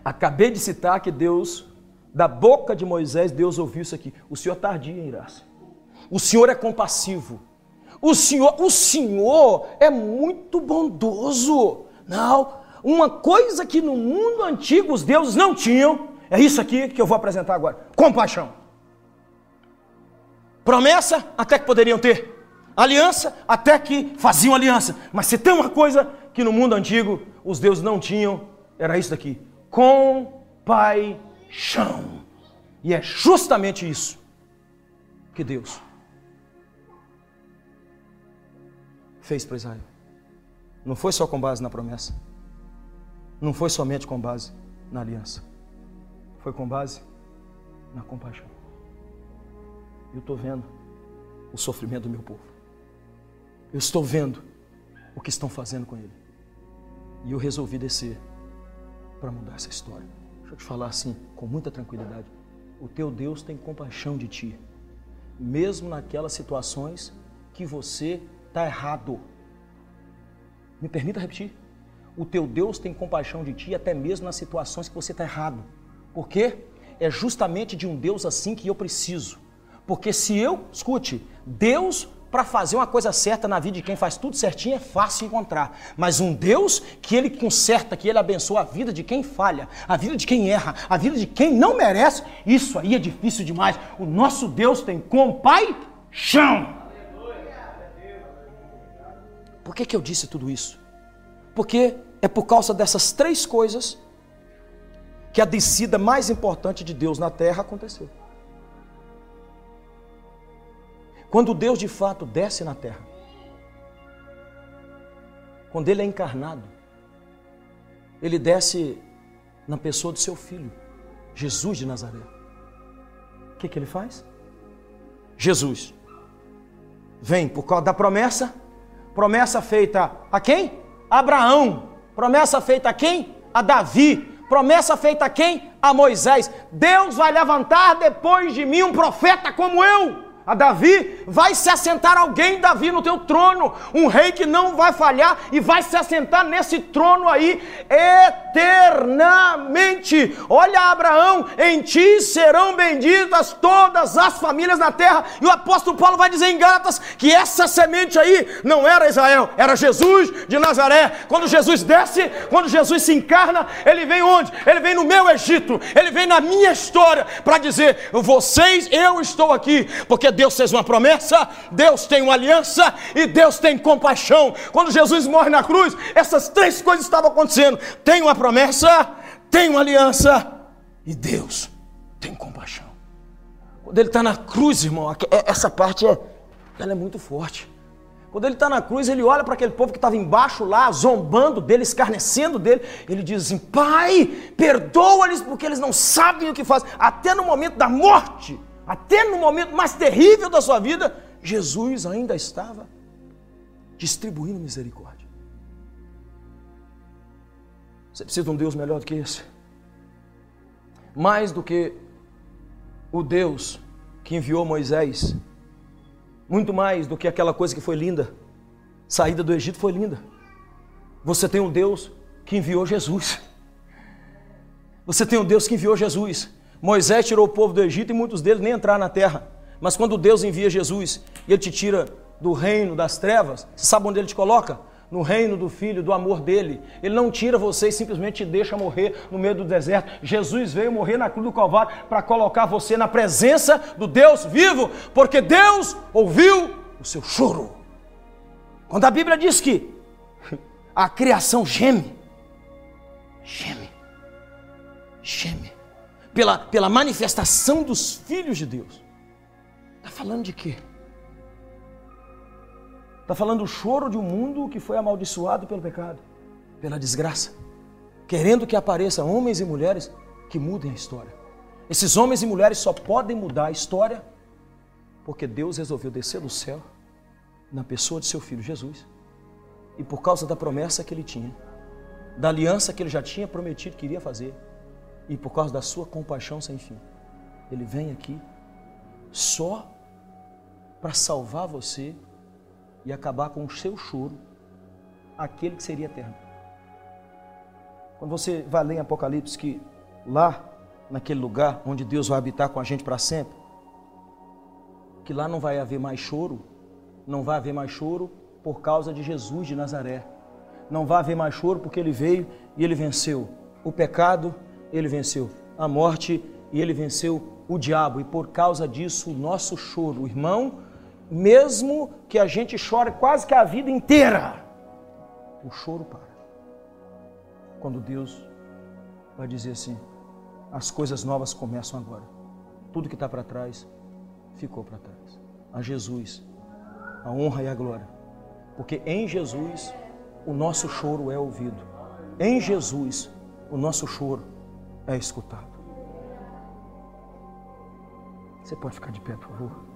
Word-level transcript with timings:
Acabei 0.04 0.52
de 0.52 0.60
citar 0.60 1.00
que 1.00 1.12
Deus 1.12 1.69
da 2.14 2.28
boca 2.28 2.76
de 2.76 2.86
Moisés, 2.86 3.32
Deus 3.32 3.60
ouviu 3.60 3.82
isso 3.82 3.96
aqui. 3.96 4.14
O 4.30 4.36
Senhor 4.36 4.56
tardia 4.56 4.94
em 4.94 5.08
irar-se. 5.08 5.44
O 6.10 6.20
Senhor 6.20 6.50
é 6.50 6.56
compassivo. 6.56 7.40
O 8.02 8.16
Senhor, 8.16 8.56
o 8.60 8.70
Senhor 8.70 9.68
é 9.80 9.90
muito 9.90 10.60
bondoso. 10.60 11.86
Não, 12.08 12.54
uma 12.84 13.10
coisa 13.10 13.66
que 13.66 13.82
no 13.82 13.96
mundo 13.96 14.44
antigo 14.44 14.94
os 14.94 15.04
deuses 15.04 15.36
não 15.36 15.54
tinham, 15.54 16.10
é 16.30 16.40
isso 16.40 16.60
aqui 16.60 16.88
que 16.88 17.02
eu 17.02 17.06
vou 17.06 17.16
apresentar 17.16 17.54
agora: 17.54 17.78
compaixão. 17.96 18.54
Promessa, 20.64 21.26
até 21.38 21.60
que 21.60 21.66
poderiam 21.66 22.00
ter. 22.00 22.38
Aliança, 22.76 23.36
até 23.48 23.78
que 23.78 24.14
faziam 24.18 24.56
aliança. 24.56 24.96
Mas 25.12 25.28
se 25.28 25.38
tem 25.38 25.54
uma 25.54 25.70
coisa 25.70 26.10
que 26.34 26.44
no 26.44 26.54
mundo 26.54 26.74
antigo 26.74 27.22
os 27.44 27.60
deuses 27.60 27.84
não 27.84 28.00
tinham, 28.00 28.48
era 28.78 28.98
isso 28.98 29.10
daqui: 29.10 29.40
compaixão 29.70 31.29
chão. 31.50 32.24
E 32.84 32.94
é 32.94 33.02
justamente 33.02 33.90
isso 33.90 34.18
que 35.34 35.44
Deus 35.44 35.82
fez 39.22 39.44
para 39.46 39.58
Israel. 39.58 39.82
Não 40.86 40.96
foi 40.96 41.12
só 41.12 41.28
com 41.28 41.40
base 41.40 41.62
na 41.62 41.70
promessa. 41.70 42.16
Não 43.42 43.54
foi 43.54 43.70
somente 43.70 44.08
com 44.08 44.20
base 44.20 44.52
na 44.92 45.02
aliança. 45.02 45.44
Foi 46.40 46.54
com 46.54 46.68
base 46.68 47.02
na 47.94 48.02
compaixão. 48.02 48.48
Eu 50.14 50.20
estou 50.20 50.36
vendo 50.36 50.64
o 51.54 51.58
sofrimento 51.58 52.04
do 52.04 52.10
meu 52.10 52.22
povo. 52.22 52.42
Eu 53.72 53.78
estou 53.78 54.04
vendo 54.04 54.44
o 55.16 55.22
que 55.22 55.30
estão 55.30 55.50
fazendo 55.50 55.86
com 55.86 55.98
ele. 55.98 56.14
E 57.26 57.32
eu 57.32 57.38
resolvi 57.38 57.78
descer 57.78 58.20
para 59.20 59.32
mudar 59.32 59.56
essa 59.56 59.70
história. 59.70 60.08
Deixa 60.50 60.54
eu 60.54 60.58
te 60.58 60.64
falar 60.64 60.88
assim, 60.88 61.16
com 61.36 61.46
muita 61.46 61.70
tranquilidade. 61.70 62.26
O 62.82 62.88
teu 62.88 63.12
Deus 63.12 63.44
tem 63.44 63.56
compaixão 63.56 64.18
de 64.18 64.28
ti, 64.28 64.60
mesmo 65.40 65.88
naquelas 65.88 66.34
situações 66.34 67.14
que 67.54 67.68
você 67.68 68.20
está 68.48 68.66
errado. 68.66 69.20
Me 70.82 70.90
permita 70.90 71.20
repetir. 71.20 71.54
O 72.18 72.26
teu 72.26 72.48
Deus 72.48 72.80
tem 72.80 72.96
compaixão 72.96 73.44
de 73.44 73.54
ti, 73.54 73.76
até 73.76 73.94
mesmo 73.94 74.26
nas 74.26 74.38
situações 74.38 74.90
que 74.90 74.96
você 74.96 75.12
está 75.12 75.24
errado. 75.24 75.64
Por 76.16 76.28
quê? 76.28 76.58
É 77.00 77.12
justamente 77.12 77.76
de 77.76 77.86
um 77.86 77.96
Deus 77.96 78.26
assim 78.26 78.56
que 78.56 78.68
eu 78.68 78.74
preciso. 78.74 79.38
Porque 79.86 80.12
se 80.12 80.36
eu, 80.36 80.66
escute, 80.72 81.24
Deus 81.46 82.10
para 82.32 82.44
fazer 82.44 82.76
uma 82.76 82.86
coisa 82.86 83.12
certa 83.12 83.48
na 83.48 83.60
vida 83.60 83.76
de 83.76 83.82
quem 83.82 83.96
faz 83.96 84.18
tudo 84.18 84.36
certinho 84.36 84.76
é 84.76 84.80
fácil 84.80 85.28
encontrar. 85.28 85.78
Mas 85.98 86.20
um 86.20 86.34
Deus 86.34 86.80
que 87.02 87.16
ele 87.16 87.30
conserta, 87.30 87.98
que 87.98 88.08
ele 88.08 88.20
abençoa 88.20 88.62
a 88.62 88.64
vida 88.64 88.94
de 88.94 89.04
quem 89.04 89.24
falha, 89.24 89.68
a 89.88 89.98
vida 89.98 90.16
de 90.16 90.28
quem 90.28 90.50
erra, 90.50 90.76
a 90.88 90.98
vida 90.98 91.18
de 91.18 91.26
quem 91.26 91.54
não 91.54 91.76
merece, 91.76 92.24
isso 92.46 92.78
aí 92.78 92.94
é 92.94 93.00
difícil 93.00 93.44
demais. 93.44 93.80
O 93.98 94.06
nosso 94.06 94.48
Deus 94.48 94.82
tem 94.82 95.00
compaixão. 95.00 96.78
Por 99.64 99.76
que, 99.76 99.86
que 99.86 99.96
eu 99.96 100.02
disse 100.02 100.28
tudo 100.28 100.50
isso? 100.50 100.80
Porque 101.56 101.96
é 102.22 102.28
por 102.28 102.44
causa 102.44 102.74
dessas 102.74 103.12
três 103.12 103.46
coisas 103.46 103.98
que 105.32 105.42
a 105.42 105.46
descida 105.46 105.98
mais 105.98 106.30
importante 106.30 106.84
de 106.84 106.94
Deus 106.94 107.20
na 107.20 107.30
terra 107.30 107.62
aconteceu. 107.62 108.10
Quando 111.30 111.54
Deus 111.54 111.78
de 111.78 111.88
fato 111.88 112.26
desce 112.26 112.64
na 112.64 112.74
terra, 112.74 113.00
quando 115.72 115.88
Ele 115.90 116.02
é 116.02 116.06
encarnado, 116.06 116.64
Ele 118.22 118.40
desce 118.40 119.00
na 119.68 119.78
pessoa 119.78 120.12
do 120.12 120.20
seu 120.20 120.36
filho, 120.36 120.72
Jesus 121.36 121.78
de 121.78 121.86
Nazaré. 121.86 122.18
O 123.54 123.58
que, 123.58 123.70
que 123.70 123.78
Ele 123.78 123.86
faz? 123.86 124.26
Jesus 125.38 125.94
vem 127.22 127.48
por 127.48 127.64
causa 127.64 127.86
da 127.86 127.94
promessa, 127.94 128.56
promessa 129.14 129.62
feita 129.62 130.12
a 130.32 130.40
quem? 130.40 130.80
Abraão. 131.10 131.90
Promessa 132.16 132.60
feita 132.60 132.90
a 132.90 132.94
quem? 132.94 133.36
A 133.54 133.62
Davi. 133.62 134.18
Promessa 134.50 134.98
feita 134.98 135.26
a 135.26 135.30
quem? 135.30 135.72
A 135.82 135.94
Moisés. 135.94 136.52
Deus 136.72 137.16
vai 137.16 137.32
levantar 137.32 137.96
depois 137.96 138.54
de 138.54 138.66
mim 138.66 138.82
um 138.82 138.92
profeta 138.92 139.54
como 139.54 139.84
eu 139.84 140.29
a 140.50 140.56
Davi, 140.56 141.24
vai 141.28 141.54
se 141.54 141.70
assentar 141.70 142.18
alguém, 142.18 142.60
Davi, 142.60 142.92
no 142.92 143.04
teu 143.04 143.20
trono, 143.20 143.72
um 143.94 144.08
rei 144.08 144.32
que 144.32 144.48
não 144.48 144.76
vai 144.76 144.92
falhar 144.92 145.38
e 145.52 145.60
vai 145.60 145.84
se 145.84 145.96
assentar 145.96 146.44
nesse 146.44 146.80
trono 146.80 147.30
aí 147.30 147.62
eternamente. 148.50 150.36
Olha, 150.50 150.90
Abraão, 150.90 151.46
em 151.56 151.84
ti 151.84 152.20
serão 152.22 152.76
benditas 152.76 153.56
todas 153.62 154.18
as 154.18 154.40
famílias 154.40 154.80
na 154.80 154.92
terra. 154.92 155.24
E 155.40 155.46
o 155.46 155.52
apóstolo 155.52 155.96
Paulo 155.96 156.18
vai 156.18 156.32
dizer 156.32 156.48
em 156.48 156.58
Gálatas 156.58 156.98
que 156.98 157.32
essa 157.32 157.68
semente 157.68 158.18
aí 158.18 158.48
não 158.64 158.88
era 158.88 159.08
Israel, 159.08 159.52
era 159.56 159.76
Jesus 159.76 160.48
de 160.48 160.58
Nazaré. 160.58 161.12
Quando 161.28 161.48
Jesus 161.48 161.84
desce, 161.84 162.28
quando 162.50 162.68
Jesus 162.68 163.04
se 163.04 163.14
encarna, 163.14 163.68
ele 163.86 164.08
vem 164.08 164.24
onde? 164.24 164.52
Ele 164.66 164.80
vem 164.80 164.96
no 164.96 165.04
meu 165.04 165.30
Egito, 165.30 165.80
ele 165.96 166.10
vem 166.10 166.26
na 166.26 166.42
minha 166.42 166.72
história 166.72 167.28
para 167.44 167.60
dizer: 167.60 168.10
vocês, 168.12 168.90
eu 168.92 169.22
estou 169.22 169.54
aqui, 169.54 169.88
porque 170.08 170.39
Deus 170.40 170.56
fez 170.56 170.72
uma 170.72 170.86
promessa, 170.86 171.50
Deus 171.70 172.08
tem 172.08 172.22
uma 172.22 172.32
aliança 172.32 172.94
e 173.14 173.28
Deus 173.28 173.60
tem 173.60 173.78
compaixão. 173.78 174.56
Quando 174.72 174.90
Jesus 174.90 175.28
morre 175.28 175.50
na 175.50 175.62
cruz, 175.62 175.98
essas 176.16 176.48
três 176.48 176.82
coisas 176.82 177.04
estavam 177.04 177.30
acontecendo: 177.30 177.78
tem 178.06 178.22
uma 178.22 178.34
promessa, 178.34 179.10
tem 179.52 179.68
uma 179.68 179.82
aliança 179.82 180.50
e 181.06 181.14
Deus 181.14 181.70
tem 182.22 182.34
compaixão. 182.34 182.86
Quando 183.84 183.98
ele 183.98 184.08
está 184.08 184.24
na 184.24 184.38
cruz, 184.38 184.86
irmão, 184.86 185.12
é, 185.12 185.44
essa 185.46 185.70
parte 185.70 186.08
é, 186.08 186.18
ela 186.80 186.94
é 186.94 186.96
muito 186.96 187.20
forte. 187.20 187.70
Quando 188.32 188.46
ele 188.46 188.54
está 188.54 188.70
na 188.70 188.82
cruz, 188.82 189.10
ele 189.10 189.24
olha 189.24 189.44
para 189.44 189.56
aquele 189.56 189.74
povo 189.74 189.92
que 189.92 189.98
estava 189.98 190.16
embaixo 190.16 190.64
lá, 190.64 190.90
zombando 190.90 191.60
dele, 191.60 191.84
escarnecendo 191.84 192.58
dele. 192.58 192.82
Ele 193.10 193.24
diz 193.24 193.44
assim: 193.44 193.58
Pai, 193.58 194.26
perdoa-lhes 194.56 195.42
porque 195.42 195.66
eles 195.66 195.80
não 195.80 195.92
sabem 195.92 196.50
o 196.50 196.54
que 196.54 196.64
fazem. 196.64 196.88
Até 196.98 197.36
no 197.36 197.44
momento 197.44 197.76
da 197.76 197.90
morte, 197.90 198.58
até 198.90 199.24
no 199.24 199.38
momento 199.38 199.76
mais 199.76 199.94
terrível 199.94 200.50
da 200.50 200.60
sua 200.60 200.80
vida, 200.80 201.16
Jesus 201.44 202.08
ainda 202.08 202.36
estava 202.36 202.88
distribuindo 204.00 204.60
misericórdia. 204.60 205.28
Você 208.12 208.24
precisa 208.24 208.44
de 208.44 208.50
um 208.50 208.56
Deus 208.56 208.74
melhor 208.74 209.00
do 209.00 209.06
que 209.06 209.14
esse? 209.14 209.44
Mais 211.16 211.52
do 211.52 211.62
que 211.62 211.94
o 213.12 213.22
Deus 213.22 213.80
que 214.24 214.36
enviou 214.36 214.66
Moisés 214.66 215.36
muito 216.50 216.74
mais 216.74 217.06
do 217.06 217.16
que 217.16 217.28
aquela 217.28 217.54
coisa 217.54 217.76
que 217.76 217.82
foi 217.82 217.96
linda. 217.96 218.34
Saída 219.08 219.44
do 219.44 219.54
Egito 219.54 219.78
foi 219.78 219.92
linda. 219.92 220.20
Você 221.24 221.48
tem 221.48 221.62
um 221.62 221.72
Deus 221.72 222.12
que 222.44 222.58
enviou 222.58 222.88
Jesus. 222.88 223.40
Você 225.06 225.28
tem 225.28 225.38
um 225.38 225.46
Deus 225.46 225.68
que 225.68 225.76
enviou 225.76 225.96
Jesus. 225.96 226.50
Moisés 226.82 227.26
tirou 227.26 227.46
o 227.46 227.50
povo 227.50 227.74
do 227.74 227.84
Egito 227.84 228.12
e 228.12 228.14
muitos 228.14 228.42
deles 228.42 228.62
nem 228.62 228.74
entraram 228.74 229.00
na 229.00 229.10
terra. 229.10 229.48
Mas 229.82 229.98
quando 229.98 230.18
Deus 230.18 230.44
envia 230.44 230.70
Jesus 230.70 231.24
e 231.48 231.54
ele 231.54 231.62
te 231.62 231.72
tira 231.72 232.08
do 232.40 232.54
reino 232.54 232.96
das 232.96 233.18
trevas, 233.18 233.68
sabe 233.76 234.08
onde 234.08 234.20
ele 234.20 234.28
te 234.28 234.36
coloca? 234.36 234.80
no 235.12 235.22
reino 235.22 235.58
do 235.58 235.70
Filho, 235.70 236.04
do 236.04 236.14
amor 236.14 236.40
dele. 236.40 236.80
Ele 237.02 237.16
não 237.16 237.32
tira 237.32 237.58
você 237.58 237.88
e 237.88 237.92
simplesmente 237.92 238.44
te 238.44 238.46
deixa 238.46 238.78
morrer 238.78 239.16
no 239.32 239.40
meio 239.40 239.56
do 239.56 239.66
deserto. 239.66 240.12
Jesus 240.22 240.74
veio 240.74 240.92
morrer 240.92 241.18
na 241.18 241.30
cruz 241.30 241.46
do 241.46 241.52
Calvário 241.52 242.06
para 242.08 242.22
colocar 242.22 242.66
você 242.66 242.96
na 242.96 243.08
presença 243.08 243.96
do 243.98 244.08
Deus 244.08 244.46
vivo, 244.46 244.90
porque 245.14 245.42
Deus 245.42 245.98
ouviu 246.14 246.76
o 247.00 247.06
seu 247.06 247.22
choro. 247.22 247.76
Quando 248.88 249.06
a 249.06 249.12
Bíblia 249.12 249.38
diz 249.38 249.60
que 249.60 249.94
a 250.96 251.10
criação 251.10 251.66
geme, 251.66 252.16
geme, 253.44 253.90
geme, 255.24 255.72
pela, 256.34 256.58
pela 256.58 256.90
manifestação 256.90 257.84
dos 257.84 258.16
filhos 258.16 258.58
de 258.58 258.66
Deus. 258.66 259.04
Está 259.98 260.10
falando 260.10 260.44
de 260.44 260.54
quê? 260.54 260.78
Está 263.22 263.36
falando 263.36 263.64
o 263.64 263.68
choro 263.68 264.10
de 264.10 264.18
um 264.18 264.22
mundo 264.22 264.68
que 264.70 264.80
foi 264.80 264.98
amaldiçoado 264.98 265.68
pelo 265.68 265.82
pecado, 265.82 266.20
pela 266.82 266.98
desgraça, 266.98 267.54
querendo 268.28 268.66
que 268.66 268.76
apareçam 268.76 269.32
homens 269.32 269.60
e 269.60 269.66
mulheres 269.66 270.12
que 270.50 270.58
mudem 270.58 270.92
a 270.92 270.96
história. 270.96 271.34
Esses 271.90 272.18
homens 272.18 272.42
e 272.42 272.46
mulheres 272.46 272.78
só 272.78 272.92
podem 272.94 273.36
mudar 273.36 273.66
a 273.66 273.72
história 273.72 274.24
porque 275.26 275.46
Deus 275.46 275.78
resolveu 275.78 276.10
descer 276.10 276.42
do 276.42 276.50
céu 276.50 276.82
na 277.72 277.84
pessoa 277.84 278.20
de 278.20 278.26
seu 278.26 278.40
filho 278.40 278.64
Jesus. 278.64 279.06
E 279.98 280.04
por 280.04 280.22
causa 280.22 280.48
da 280.48 280.56
promessa 280.56 281.04
que 281.04 281.14
ele 281.14 281.24
tinha, 281.24 281.56
da 282.38 282.50
aliança 282.50 282.94
que 282.94 283.04
ele 283.04 283.10
já 283.10 283.22
tinha 283.22 283.48
prometido 283.48 283.96
que 283.96 284.06
iria 284.06 284.20
fazer, 284.20 284.56
e 285.30 285.38
por 285.38 285.52
causa 285.52 285.72
da 285.72 285.82
sua 285.82 286.06
compaixão 286.06 286.60
sem 286.60 286.78
fim, 286.78 286.98
ele 287.72 287.86
vem 287.86 288.12
aqui 288.12 288.38
só 289.32 289.88
para 291.00 291.14
salvar 291.14 291.68
você 291.68 292.16
e 293.06 293.14
acabar 293.14 293.50
com 293.52 293.64
o 293.64 293.70
seu 293.70 293.96
choro, 293.96 294.38
aquele 295.38 295.76
que 295.76 295.84
seria 295.84 296.08
eterno. 296.08 296.34
Quando 298.18 298.32
você 298.32 298.64
vai 298.64 298.84
ler 298.84 298.96
em 298.96 299.00
Apocalipse 299.00 299.58
que 299.58 299.82
lá, 300.26 300.66
naquele 301.10 301.40
lugar 301.40 301.82
onde 301.86 302.04
Deus 302.04 302.28
vai 302.28 302.38
habitar 302.38 302.70
com 302.70 302.80
a 302.80 302.84
gente 302.84 303.04
para 303.04 303.18
sempre, 303.18 303.58
que 305.24 305.34
lá 305.34 305.48
não 305.48 305.60
vai 305.60 305.80
haver 305.80 306.00
mais 306.00 306.20
choro, 306.20 306.60
não 307.26 307.44
vai 307.44 307.58
haver 307.58 307.74
mais 307.74 307.92
choro 307.92 308.30
por 308.64 308.82
causa 308.82 309.14
de 309.14 309.24
Jesus 309.24 309.68
de 309.68 309.76
Nazaré. 309.76 310.26
Não 310.90 311.06
vai 311.06 311.20
haver 311.20 311.36
mais 311.36 311.54
choro 311.54 311.80
porque 311.80 312.00
ele 312.00 312.12
veio 312.12 312.48
e 312.76 312.84
ele 312.84 312.96
venceu 312.96 313.48
o 313.84 313.92
pecado, 313.92 314.54
ele 314.92 315.08
venceu 315.08 315.50
a 315.78 315.88
morte 315.88 316.44
e 316.72 316.82
ele 316.82 316.94
venceu 316.94 317.42
o 317.68 317.78
diabo. 317.78 318.20
E 318.20 318.24
por 318.24 318.48
causa 318.50 318.88
disso, 318.88 319.32
o 319.32 319.34
nosso 319.34 319.78
choro, 319.78 320.28
irmão, 320.28 320.80
mesmo 321.30 322.12
que 322.28 322.40
a 322.40 322.48
gente 322.48 322.78
chore 322.78 323.12
quase 323.12 323.46
que 323.46 323.54
a 323.54 323.64
vida 323.64 323.90
inteira, 323.90 324.66
o 325.64 325.70
choro 325.70 326.04
para. 326.04 326.30
Quando 327.80 328.00
Deus 328.00 328.44
vai 329.38 329.48
dizer 329.48 329.72
assim: 329.72 329.98
as 330.72 330.92
coisas 330.92 331.24
novas 331.24 331.54
começam 331.54 332.00
agora. 332.00 332.24
Tudo 332.92 333.08
que 333.08 333.16
está 333.16 333.30
para 333.30 333.44
trás 333.44 333.88
ficou 334.56 334.84
para 334.84 334.98
trás. 334.98 335.40
A 335.72 335.82
Jesus, 335.82 336.44
a 337.24 337.32
honra 337.32 337.64
e 337.64 337.68
a 337.68 337.76
glória. 337.76 338.08
Porque 338.76 339.02
em 339.06 339.28
Jesus 339.28 339.94
o 340.46 340.54
nosso 340.54 340.90
choro 340.90 341.32
é 341.32 341.38
ouvido. 341.38 341.78
Em 342.40 342.60
Jesus 342.60 343.30
o 343.70 343.78
nosso 343.78 344.08
choro 344.08 344.44
é 345.10 345.18
escutado. 345.18 345.68
Você 348.64 348.76
pode 348.76 348.96
ficar 348.96 349.12
de 349.12 349.20
pé, 349.22 349.34
por 349.36 349.50
favor? 349.50 349.89